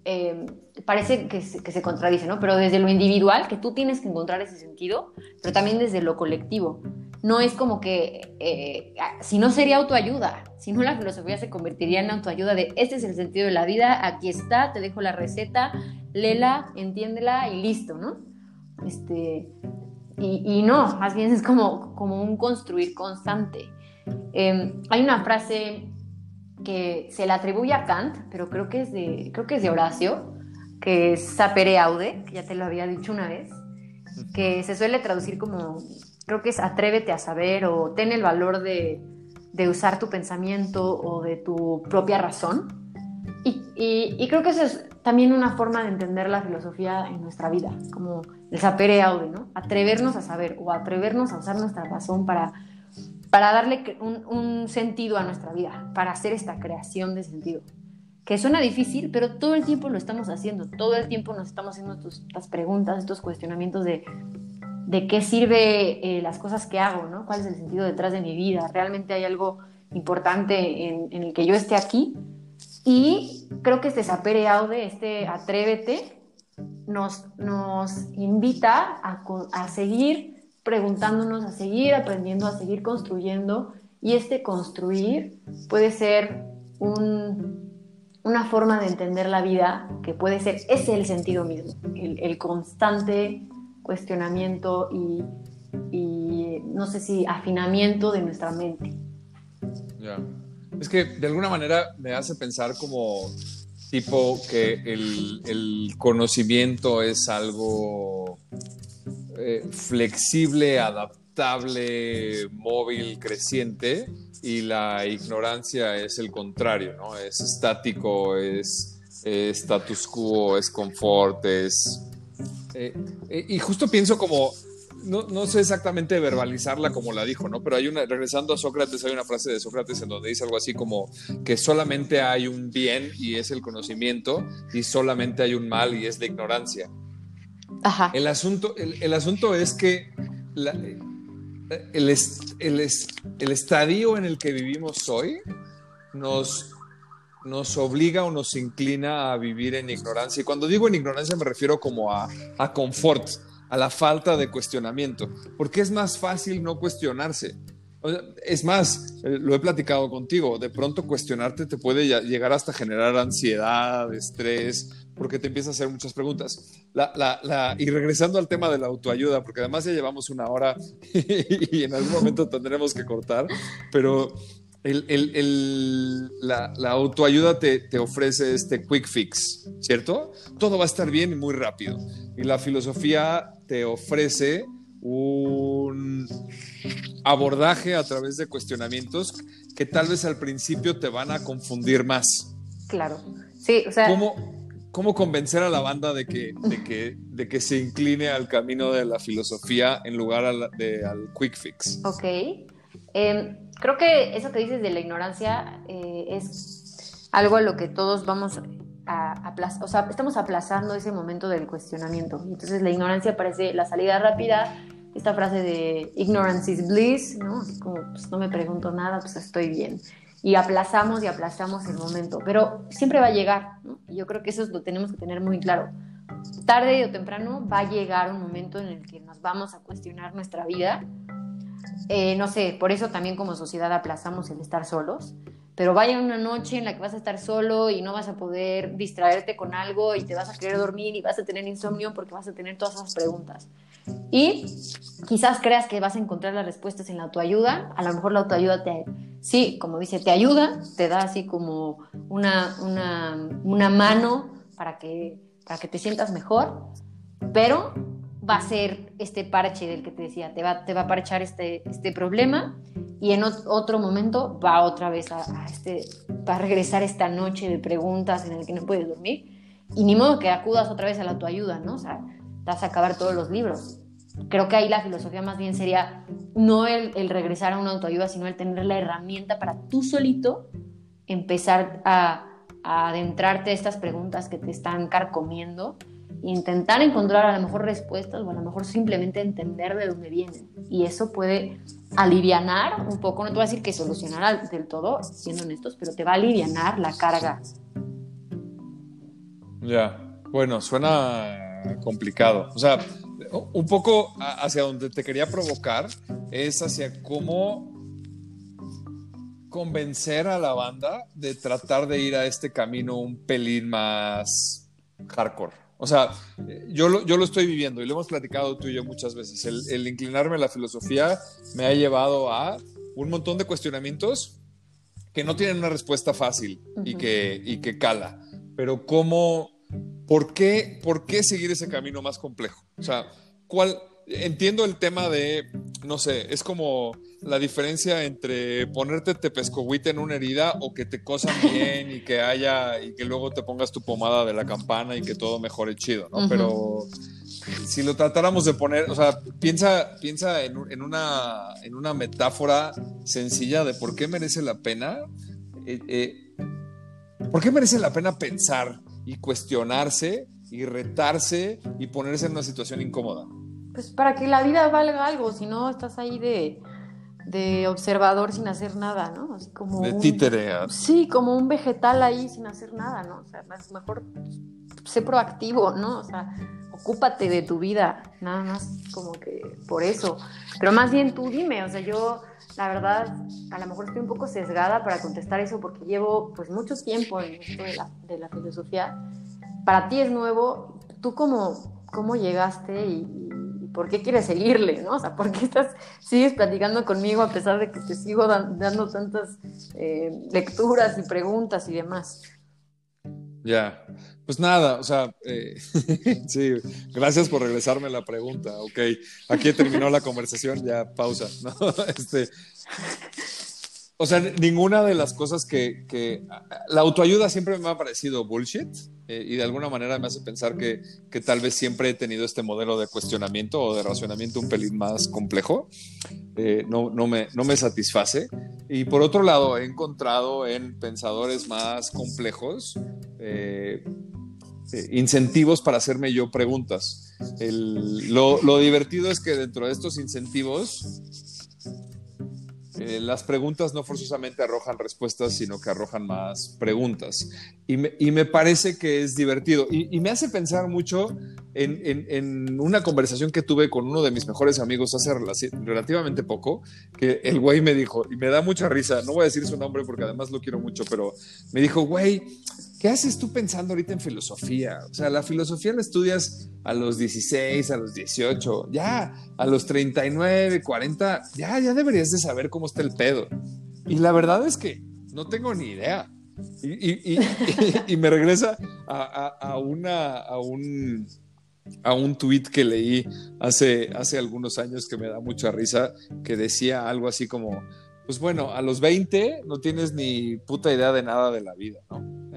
[0.04, 0.46] eh,
[0.84, 2.40] parece que se, que se, contradice, ¿no?
[2.40, 6.16] Pero desde lo individual, que tú tienes que encontrar ese sentido, pero también desde lo
[6.16, 6.82] colectivo.
[7.22, 12.00] No es como que, eh, si no sería autoayuda, si no la filosofía se convertiría
[12.00, 15.12] en autoayuda de, este es el sentido de la vida, aquí está, te dejo la
[15.12, 15.72] receta,
[16.12, 18.18] léela, entiéndela y listo, ¿no?
[18.86, 19.48] Este,
[20.18, 23.70] y, y no, más bien es como, como un construir constante.
[24.34, 25.88] Eh, hay una frase
[26.64, 29.70] que se le atribuye a Kant, pero creo que es de, creo que es de
[29.70, 30.34] Horacio,
[30.80, 33.50] que es sapere aude, que ya te lo había dicho una vez,
[34.34, 35.78] que se suele traducir como,
[36.26, 39.00] creo que es atrévete a saber o ten el valor de,
[39.52, 42.80] de usar tu pensamiento o de tu propia razón.
[43.44, 47.50] Y, y, creo que eso es también una forma de entender la filosofía en nuestra
[47.50, 49.48] vida, como el sapere aude, ¿no?
[49.54, 52.52] Atrevernos a saber o atrevernos a usar nuestra razón para
[53.34, 57.62] para darle un, sentido a nuestra vida, para hacer esta creación de sentido.
[58.24, 61.72] Que suena difícil, pero todo el tiempo lo estamos haciendo, todo el tiempo nos estamos
[61.72, 64.04] haciendo estas preguntas, estos cuestionamientos de,
[64.86, 67.26] de qué sirve eh, las cosas que hago, ¿no?
[67.26, 68.70] ¿Cuál es el sentido detrás de mi vida?
[68.72, 69.58] ¿Realmente hay algo
[69.92, 72.16] importante en, el que yo esté aquí?
[72.84, 76.22] Y creo que este sapere aude, este atrévete,
[76.86, 80.33] nos, nos invita a, a seguir
[80.64, 83.74] preguntándonos, a seguir aprendiendo, a seguir construyendo.
[84.00, 85.38] Y este construir
[85.68, 86.44] puede ser
[86.80, 93.46] una forma de entender la vida que puede ser, es el sentido mismo, el, constante
[93.82, 95.22] cuestionamiento y,
[96.66, 98.92] no sé si afinamiento de nuestra mente.
[100.00, 100.18] Ya.
[100.80, 103.30] Es que de alguna manera me hace pensar como
[103.90, 108.38] tipo que el, el conocimiento es algo
[109.38, 114.06] eh, flexible, adaptable, móvil, creciente,
[114.42, 117.16] y la ignorancia es el contrario, ¿no?
[117.16, 122.02] Es estático, es, status quo, es confort, es...
[122.74, 122.92] Eh,
[123.30, 124.52] eh, y justo pienso como,
[125.04, 127.62] no, no, sé exactamente verbalizarla como la dijo, ¿no?
[127.62, 130.58] Pero hay una, regresando a Sócrates, hay una frase de Sócrates en donde dice algo
[130.58, 131.10] así como
[131.44, 136.06] que solamente hay un bien y es el conocimiento y solamente hay un mal y
[136.06, 136.90] es la ignorancia.
[138.14, 140.14] El, asunto, el, asunto es que
[140.56, 140.98] el,
[141.92, 142.88] el,
[143.38, 145.40] el estadio en el que vivimos hoy
[146.14, 146.70] nos,
[147.44, 150.40] nos obliga o nos inclina a vivir en ignorancia.
[150.40, 152.28] Y cuando digo en ignorancia me refiero como a,
[152.58, 153.28] a confort,
[153.68, 157.56] a la falta de cuestionamiento, porque es más fácil no cuestionarse.
[158.44, 163.16] Es más, eh, lo he platicado contigo, de pronto cuestionarte te puede llegar hasta generar
[163.16, 166.72] ansiedad, estrés, porque te empiezas a hacer muchas preguntas.
[167.78, 170.76] y regresando al tema de la autoayuda, porque además ya llevamos una hora
[171.12, 173.46] y en algún momento tendremos que cortar,
[173.92, 174.34] pero
[174.82, 180.32] la, autoayuda te, te, ofrece este quick fix, ¿cierto?
[180.58, 181.98] Todo va a estar bien y muy rápido.
[182.36, 184.66] Y la filosofía te ofrece
[185.00, 186.26] un
[187.24, 189.34] abordaje a través de cuestionamientos
[189.74, 192.54] que tal vez al principio te van a confundir más.
[192.88, 193.20] Claro,
[193.58, 194.08] sí, o sea...
[194.08, 194.53] ¿Cómo,
[194.94, 198.92] cómo convencer a la banda de que, de, que, de que se incline al camino
[198.92, 200.44] de la filosofía en lugar
[200.78, 202.00] de, al quick fix?
[202.04, 202.24] Ok.
[203.12, 207.88] Em, creo que eso que dices de la ignorancia eh, es algo a lo que
[207.88, 208.60] todos vamos
[209.06, 212.40] a aplazar, o sea, estamos aplazando ese momento del cuestionamiento.
[212.44, 214.76] Entonces la ignorancia parece la salida rápida,
[215.16, 217.64] esta frase de ignorance is bliss, ¿no?
[217.80, 220.00] como, pues no me pregunto nada, pues estoy bien.
[220.44, 223.78] Y aplazamos y aplazamos el momento, pero siempre va a llegar.
[224.06, 225.90] Y yo creo que eso lo tenemos que tener muy claro.
[226.66, 230.36] Tarde o temprano va a llegar un momento en el que nos vamos a cuestionar
[230.36, 231.02] nuestra vida
[232.08, 235.34] eh, no sé, por eso también como sociedad aplazamos el estar solos,
[235.74, 238.36] pero vaya una noche en la que vas a estar solo y no vas a
[238.36, 242.14] poder distraerte con algo y te vas a querer dormir y vas a tener insomnio
[242.14, 243.68] porque vas a tener todas esas preguntas.
[244.30, 244.66] Y
[245.26, 248.40] quizás creas que vas a encontrar las respuestas en la autoayuda, a lo mejor la
[248.40, 249.04] autoayuda te,
[249.40, 251.98] sí, como dice, te ayuda, te da así como
[252.28, 256.88] una, una, una mano para que, para que te sientas mejor,
[257.52, 257.94] pero
[258.48, 261.42] va a ser este parche del que te decía, te va, te va a parchar
[261.42, 262.76] este, este problema.
[263.20, 266.04] Y en otro momento va otra vez a, este,
[266.46, 269.50] va a regresar esta noche de preguntas en el que no puedes dormir.
[269.94, 271.94] Y ni modo que acudas otra vez a la autoayuda, ¿no?
[271.94, 272.20] O sea,
[272.64, 274.00] vas a acabar todos los libros.
[274.48, 276.24] Creo que ahí la filosofía más bien sería
[276.56, 280.70] no el, el regresar a una autoayuda, sino el tener la herramienta para tú solito
[281.26, 282.46] empezar a,
[282.82, 285.96] a adentrarte a estas preguntas que te están carcomiendo
[286.44, 290.68] intentar encontrar a lo mejor respuestas o a lo mejor simplemente entender de dónde vienen.
[290.90, 291.80] Y eso puede
[292.16, 296.14] alivianar un poco, no te voy a decir que solucionará del todo, siendo honestos, pero
[296.14, 297.60] te va a alivianar la carga.
[299.80, 302.70] Ya, bueno, suena complicado.
[302.74, 303.04] O sea,
[303.72, 306.08] un poco hacia donde te quería provocar
[306.50, 307.92] es hacia cómo
[309.68, 314.88] convencer a la banda de tratar de ir a este camino un pelín más
[315.28, 315.72] hardcore.
[315.98, 316.30] O sea,
[316.88, 319.64] yo lo, yo lo estoy viviendo y lo hemos platicado tú y yo muchas veces.
[319.90, 321.38] El, inclinarme a la filosofía
[321.74, 322.76] me ha llevado a
[323.16, 324.60] un montón de cuestionamientos
[325.32, 328.40] que no tienen una respuesta fácil y, que, y que cala.
[328.76, 329.70] Pero cómo,
[330.26, 332.84] por qué, por qué seguir ese camino más complejo?
[332.96, 333.26] O sea,
[333.66, 335.64] ¿cuál, entiendo el tema de,
[336.04, 341.22] no sé, es como la diferencia entre ponerte tepescohuite en una herida o que te
[341.22, 345.16] cosan bien y que haya y que luego te pongas tu pomada de la campana
[345.16, 346.48] y que todo mejore chido, ¿no?
[346.48, 347.06] Pero
[347.86, 352.92] si lo tratáramos de poner, o sea, piensa, piensa en, una, en una metáfora
[353.24, 355.18] sencilla de por qué merece la pena,
[355.86, 356.54] eh, eh,
[357.50, 363.00] por qué merece la pena pensar y cuestionarse y retarse y ponerse en una situación
[363.00, 363.46] incómoda
[363.94, 366.82] pues para que la vida valga algo, si no estás ahí de,
[367.46, 369.54] de observador sin hacer nada, ¿no?
[369.54, 370.72] Así como de títere.
[370.88, 373.40] Sí, como un vegetal ahí sin hacer nada, ¿no?
[373.40, 374.24] O sea, mejor
[375.04, 376.18] sé proactivo, ¿no?
[376.18, 376.56] O sea,
[376.94, 380.38] ocúpate de tu vida, nada más como que por eso.
[380.78, 382.42] Pero más bien tú dime, o sea, yo
[382.76, 383.36] la verdad
[383.70, 387.40] a lo mejor estoy un poco sesgada para contestar eso porque llevo pues mucho tiempo
[387.40, 389.18] en esto de la, de la filosofía.
[389.84, 393.24] Para ti es nuevo, ¿tú cómo, cómo llegaste y,
[393.92, 395.02] ¿por qué quieres seguirle?
[395.02, 395.12] ¿no?
[395.12, 399.08] O sea, ¿por qué estás, sigues platicando conmigo a pesar de que te sigo dando
[399.08, 399.58] tantas
[399.94, 402.42] eh, lecturas y preguntas y demás?
[403.64, 404.04] Ya,
[404.44, 405.74] pues nada, o sea, eh,
[406.48, 406.74] sí,
[407.14, 408.98] gracias por regresarme la pregunta, ok,
[409.48, 411.74] aquí terminó la conversación, ya pausa, ¿no?
[412.14, 412.50] Este,
[414.24, 416.46] o sea, ninguna de las cosas que,
[416.88, 418.88] La autoayuda siempre me ha parecido bullshit
[419.28, 421.02] eh, y de alguna manera me hace pensar que,
[421.42, 425.28] tal vez siempre he tenido este modelo de cuestionamiento o de racionamiento un pelín más
[425.28, 425.90] complejo.
[426.56, 428.48] Eh, no, no, me, no me satisface.
[428.88, 432.98] Y por otro lado, he encontrado en pensadores más complejos
[433.40, 434.02] eh,
[435.10, 437.34] incentivos para hacerme yo preguntas.
[437.60, 441.20] lo, lo divertido es que dentro de estos incentivos
[442.98, 447.50] eh, las preguntas no forzosamente arrojan respuestas, sino que arrojan más preguntas.
[447.86, 449.86] Y me, parece que es divertido.
[449.90, 451.36] Y, me hace pensar mucho
[451.74, 456.82] en, una conversación que tuve con uno de mis mejores amigos hace relativamente poco,
[457.18, 459.76] que el güey me dijo, y me da mucha risa, no voy a decir su
[459.76, 461.34] nombre porque además lo quiero mucho, pero
[461.72, 462.42] me dijo, güey,
[462.98, 465.00] ¿qué haces tú pensando ahorita en filosofía?
[465.10, 469.86] O sea, la filosofía la estudias a los 16, a los 18, ya a los
[469.86, 473.48] 39, 40, ya, ya deberías de saber cómo está el pedo.
[474.06, 476.30] Y la verdad es que no tengo ni idea.
[476.82, 477.36] Y,
[478.16, 478.76] me regresa
[479.08, 481.26] a, una, a un
[482.02, 483.26] a un tweet que leí
[483.60, 487.82] hace, hace algunos años que me da mucha risa, que decía algo así como,
[488.26, 492.00] pues bueno, a los 20 no tienes ni puta idea de nada de la vida,
[492.10, 492.50] ¿no?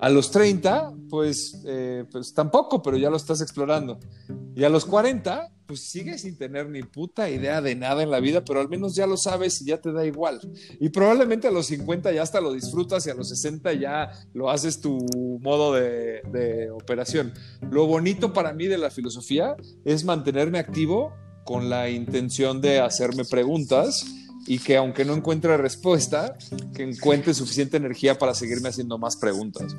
[0.00, 3.98] A los 30, pues, eh, pues tampoco, pero ya lo estás explorando.
[4.54, 8.20] Y a los 40, pues sigues sin tener ni puta idea de nada en la
[8.20, 10.40] vida, pero al menos ya lo sabes y ya te da igual.
[10.80, 14.50] Y probablemente a los 50 ya hasta lo disfrutas y a los 60 ya lo
[14.50, 14.98] haces tu
[15.40, 17.32] modo de, de operación.
[17.70, 21.12] Lo bonito para mí de la filosofía es mantenerme activo
[21.44, 24.04] con la intención de hacerme preguntas
[24.48, 26.34] y que aunque no encuentre respuesta,
[26.74, 29.76] que encuentre suficiente energía para seguirme haciendo más preguntas.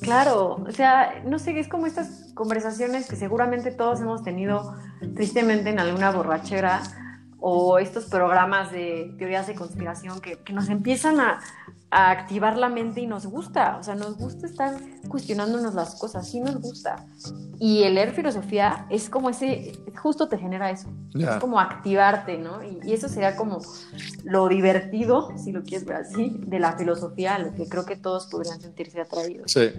[0.00, 4.74] Claro, o sea, no sé, es como estas conversaciones que seguramente todos hemos tenido
[5.14, 6.82] tristemente en alguna borrachera
[7.38, 11.40] o estos programas de teorías de conspiración que, que nos empiezan a,
[11.94, 14.74] a activar la mente y nos gusta, o sea, nos gusta estar
[15.08, 17.06] cuestionándonos las cosas, sí nos gusta.
[17.60, 22.64] Y el leer filosofía es como ese, justo te genera eso, es como activarte, ¿no?
[22.64, 23.60] Y, eso sería como
[24.24, 27.94] lo divertido, si lo quieres ver así, de la filosofía, a lo que creo que
[27.94, 29.52] todos podrían sentirse atraídos.
[29.52, 29.70] Sí.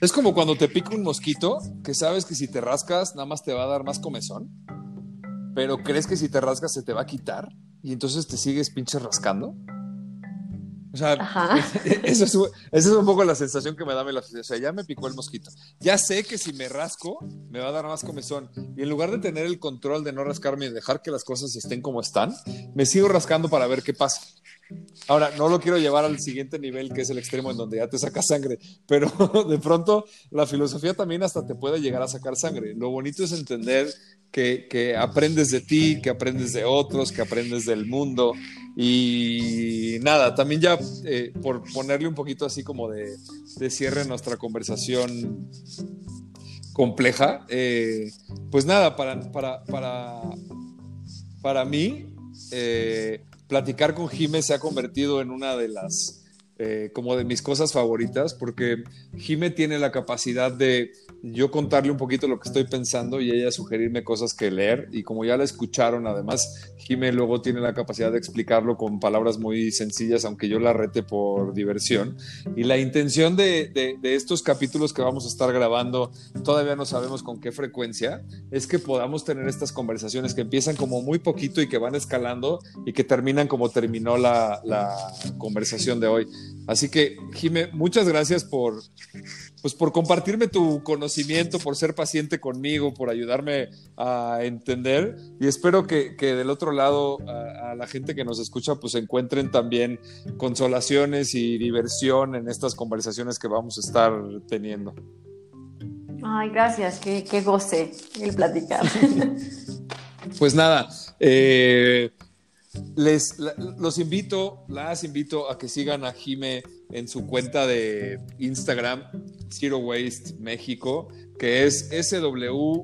[0.00, 3.44] Es como cuando te pica un mosquito, que sabes que si te rascas nada más
[3.44, 4.48] te va a dar más comezón,
[5.54, 7.50] pero crees que si te rascas se te va a quitar
[7.82, 9.54] y entonces te sigues pinche rascando.
[10.92, 11.14] O sea,
[12.02, 15.06] eso es, un poco la sensación que me da la O sea, ya me picó
[15.06, 15.50] el mosquito.
[15.78, 17.18] Ya sé que si me rasco,
[17.50, 18.50] me va a dar más comezón.
[18.76, 21.54] Y en lugar de tener el control de no rascarme y dejar que las cosas
[21.54, 22.34] estén como están,
[22.74, 24.20] me sigo rascando para ver qué pasa.
[25.08, 27.88] Ahora, no lo quiero llevar al siguiente nivel, que es el extremo en donde ya
[27.88, 29.10] te saca sangre, pero
[29.48, 32.74] de pronto la filosofía también hasta te puede llegar a sacar sangre.
[32.74, 33.88] Lo bonito es entender
[34.30, 38.32] que, aprendes de ti, que aprendes de otros, que aprendes del mundo.
[38.76, 43.16] Y nada, también ya eh, por ponerle un poquito así como de,
[43.56, 45.50] de cierre a nuestra conversación
[46.72, 48.10] compleja, eh,
[48.50, 50.22] pues nada, para, para, para,
[51.42, 52.14] para mí,
[52.52, 56.19] eh, platicar con Jime se ha convertido en una de las
[56.62, 58.84] eh, como de mis cosas favoritas, porque
[59.16, 60.92] Jime tiene la capacidad de
[61.22, 64.86] yo contarle un poquito lo que estoy pensando y ella sugerirme cosas que leer.
[64.92, 69.38] Y como ya la escucharon, además, Jime luego tiene la capacidad de explicarlo con palabras
[69.38, 72.18] muy sencillas, aunque yo la rete por diversión.
[72.54, 76.12] Y la intención de, estos capítulos que vamos a estar grabando,
[76.44, 81.00] todavía no sabemos con qué frecuencia, es que podamos tener estas conversaciones que empiezan como
[81.00, 84.60] muy poquito y que van escalando y que terminan como terminó la
[85.38, 86.26] conversación de hoy.
[86.66, 88.80] Así que, Jime, muchas gracias por,
[89.60, 95.16] pues, por compartirme tu conocimiento, por ser paciente conmigo, por ayudarme a entender.
[95.40, 100.00] Y espero que, del otro lado, a, la gente que nos escucha, pues encuentren también
[100.36, 104.12] consolaciones y diversión en estas conversaciones que vamos a estar
[104.48, 104.94] teniendo.
[106.22, 108.84] Ay, gracias, qué, qué goce el platicar.
[110.38, 110.88] pues nada,
[111.18, 112.10] eh,
[112.96, 113.38] les
[113.78, 119.04] los invito, las invito a que sigan a Jime en su cuenta de Instagram,
[119.50, 122.82] Zero Waste México, que es SW.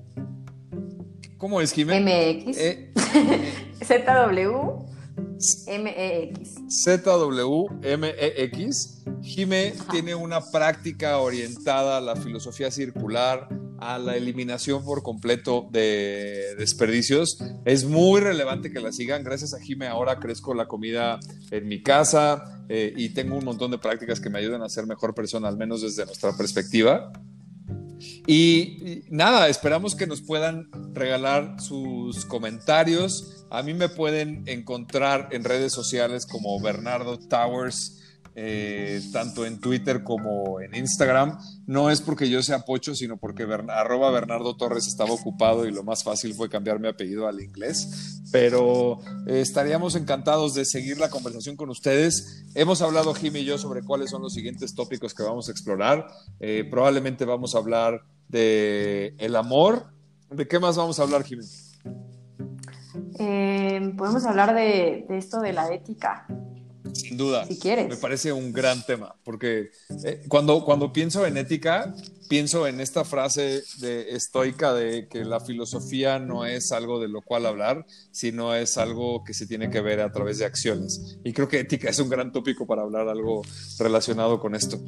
[1.38, 2.00] ¿Cómo es Jime?
[2.00, 2.58] MX.
[2.58, 2.92] E
[3.84, 4.95] ZW.
[5.66, 6.54] MEX.
[6.68, 8.26] ZWMEX.
[9.22, 13.48] Jime tiene una práctica orientada a la filosofía circular,
[13.78, 17.38] a la eliminación por completo de desperdicios.
[17.64, 19.24] Es muy relevante que la sigan.
[19.24, 23.70] Gracias a Jime ahora crezco la comida en mi casa eh, y tengo un montón
[23.70, 27.12] de prácticas que me ayudan a ser mejor persona, al menos desde nuestra perspectiva.
[28.27, 33.47] Y, nada, esperamos que nos puedan regalar sus comentarios.
[33.51, 37.95] A mí me pueden encontrar en redes sociales como Bernardo Towers
[38.38, 41.38] eh, tanto en Twitter como en Instagram.
[41.66, 45.82] No es porque yo sea pocho, sino porque arroba Bernardo Torres estaba ocupado y lo
[45.82, 48.20] más fácil fue cambiar mi apellido al inglés.
[48.30, 52.44] Pero eh, estaríamos encantados de seguir la conversación con ustedes.
[52.54, 56.06] Hemos hablado Jimmy y yo sobre cuáles son los siguientes tópicos que vamos a explorar.
[56.38, 59.86] Eh, probablemente vamos a hablar de el amor.
[60.28, 61.46] ¿De qué más vamos a hablar, Jimmy?
[63.96, 66.26] Podemos hablar de, esto de la ética.
[67.01, 67.47] Sin duda.
[67.47, 67.89] Si quieres.
[67.89, 69.70] Me parece un gran tema, porque
[70.05, 71.94] eh, cuando, cuando pienso en ética,
[72.28, 77.23] pienso en esta frase de estoica de que la filosofía no es algo de lo
[77.23, 81.18] cual hablar, sino es algo que se tiene que ver a través de acciones.
[81.24, 83.43] Y creo que ética es un gran tópico para hablar algo
[83.78, 84.81] relacionado con esto.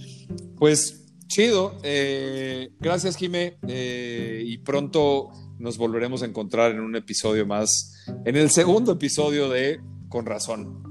[0.56, 7.46] Pues chido, eh, gracias Jime, eh, y pronto nos volveremos a encontrar en un episodio
[7.46, 10.87] más, en el segundo episodio de Con Razón.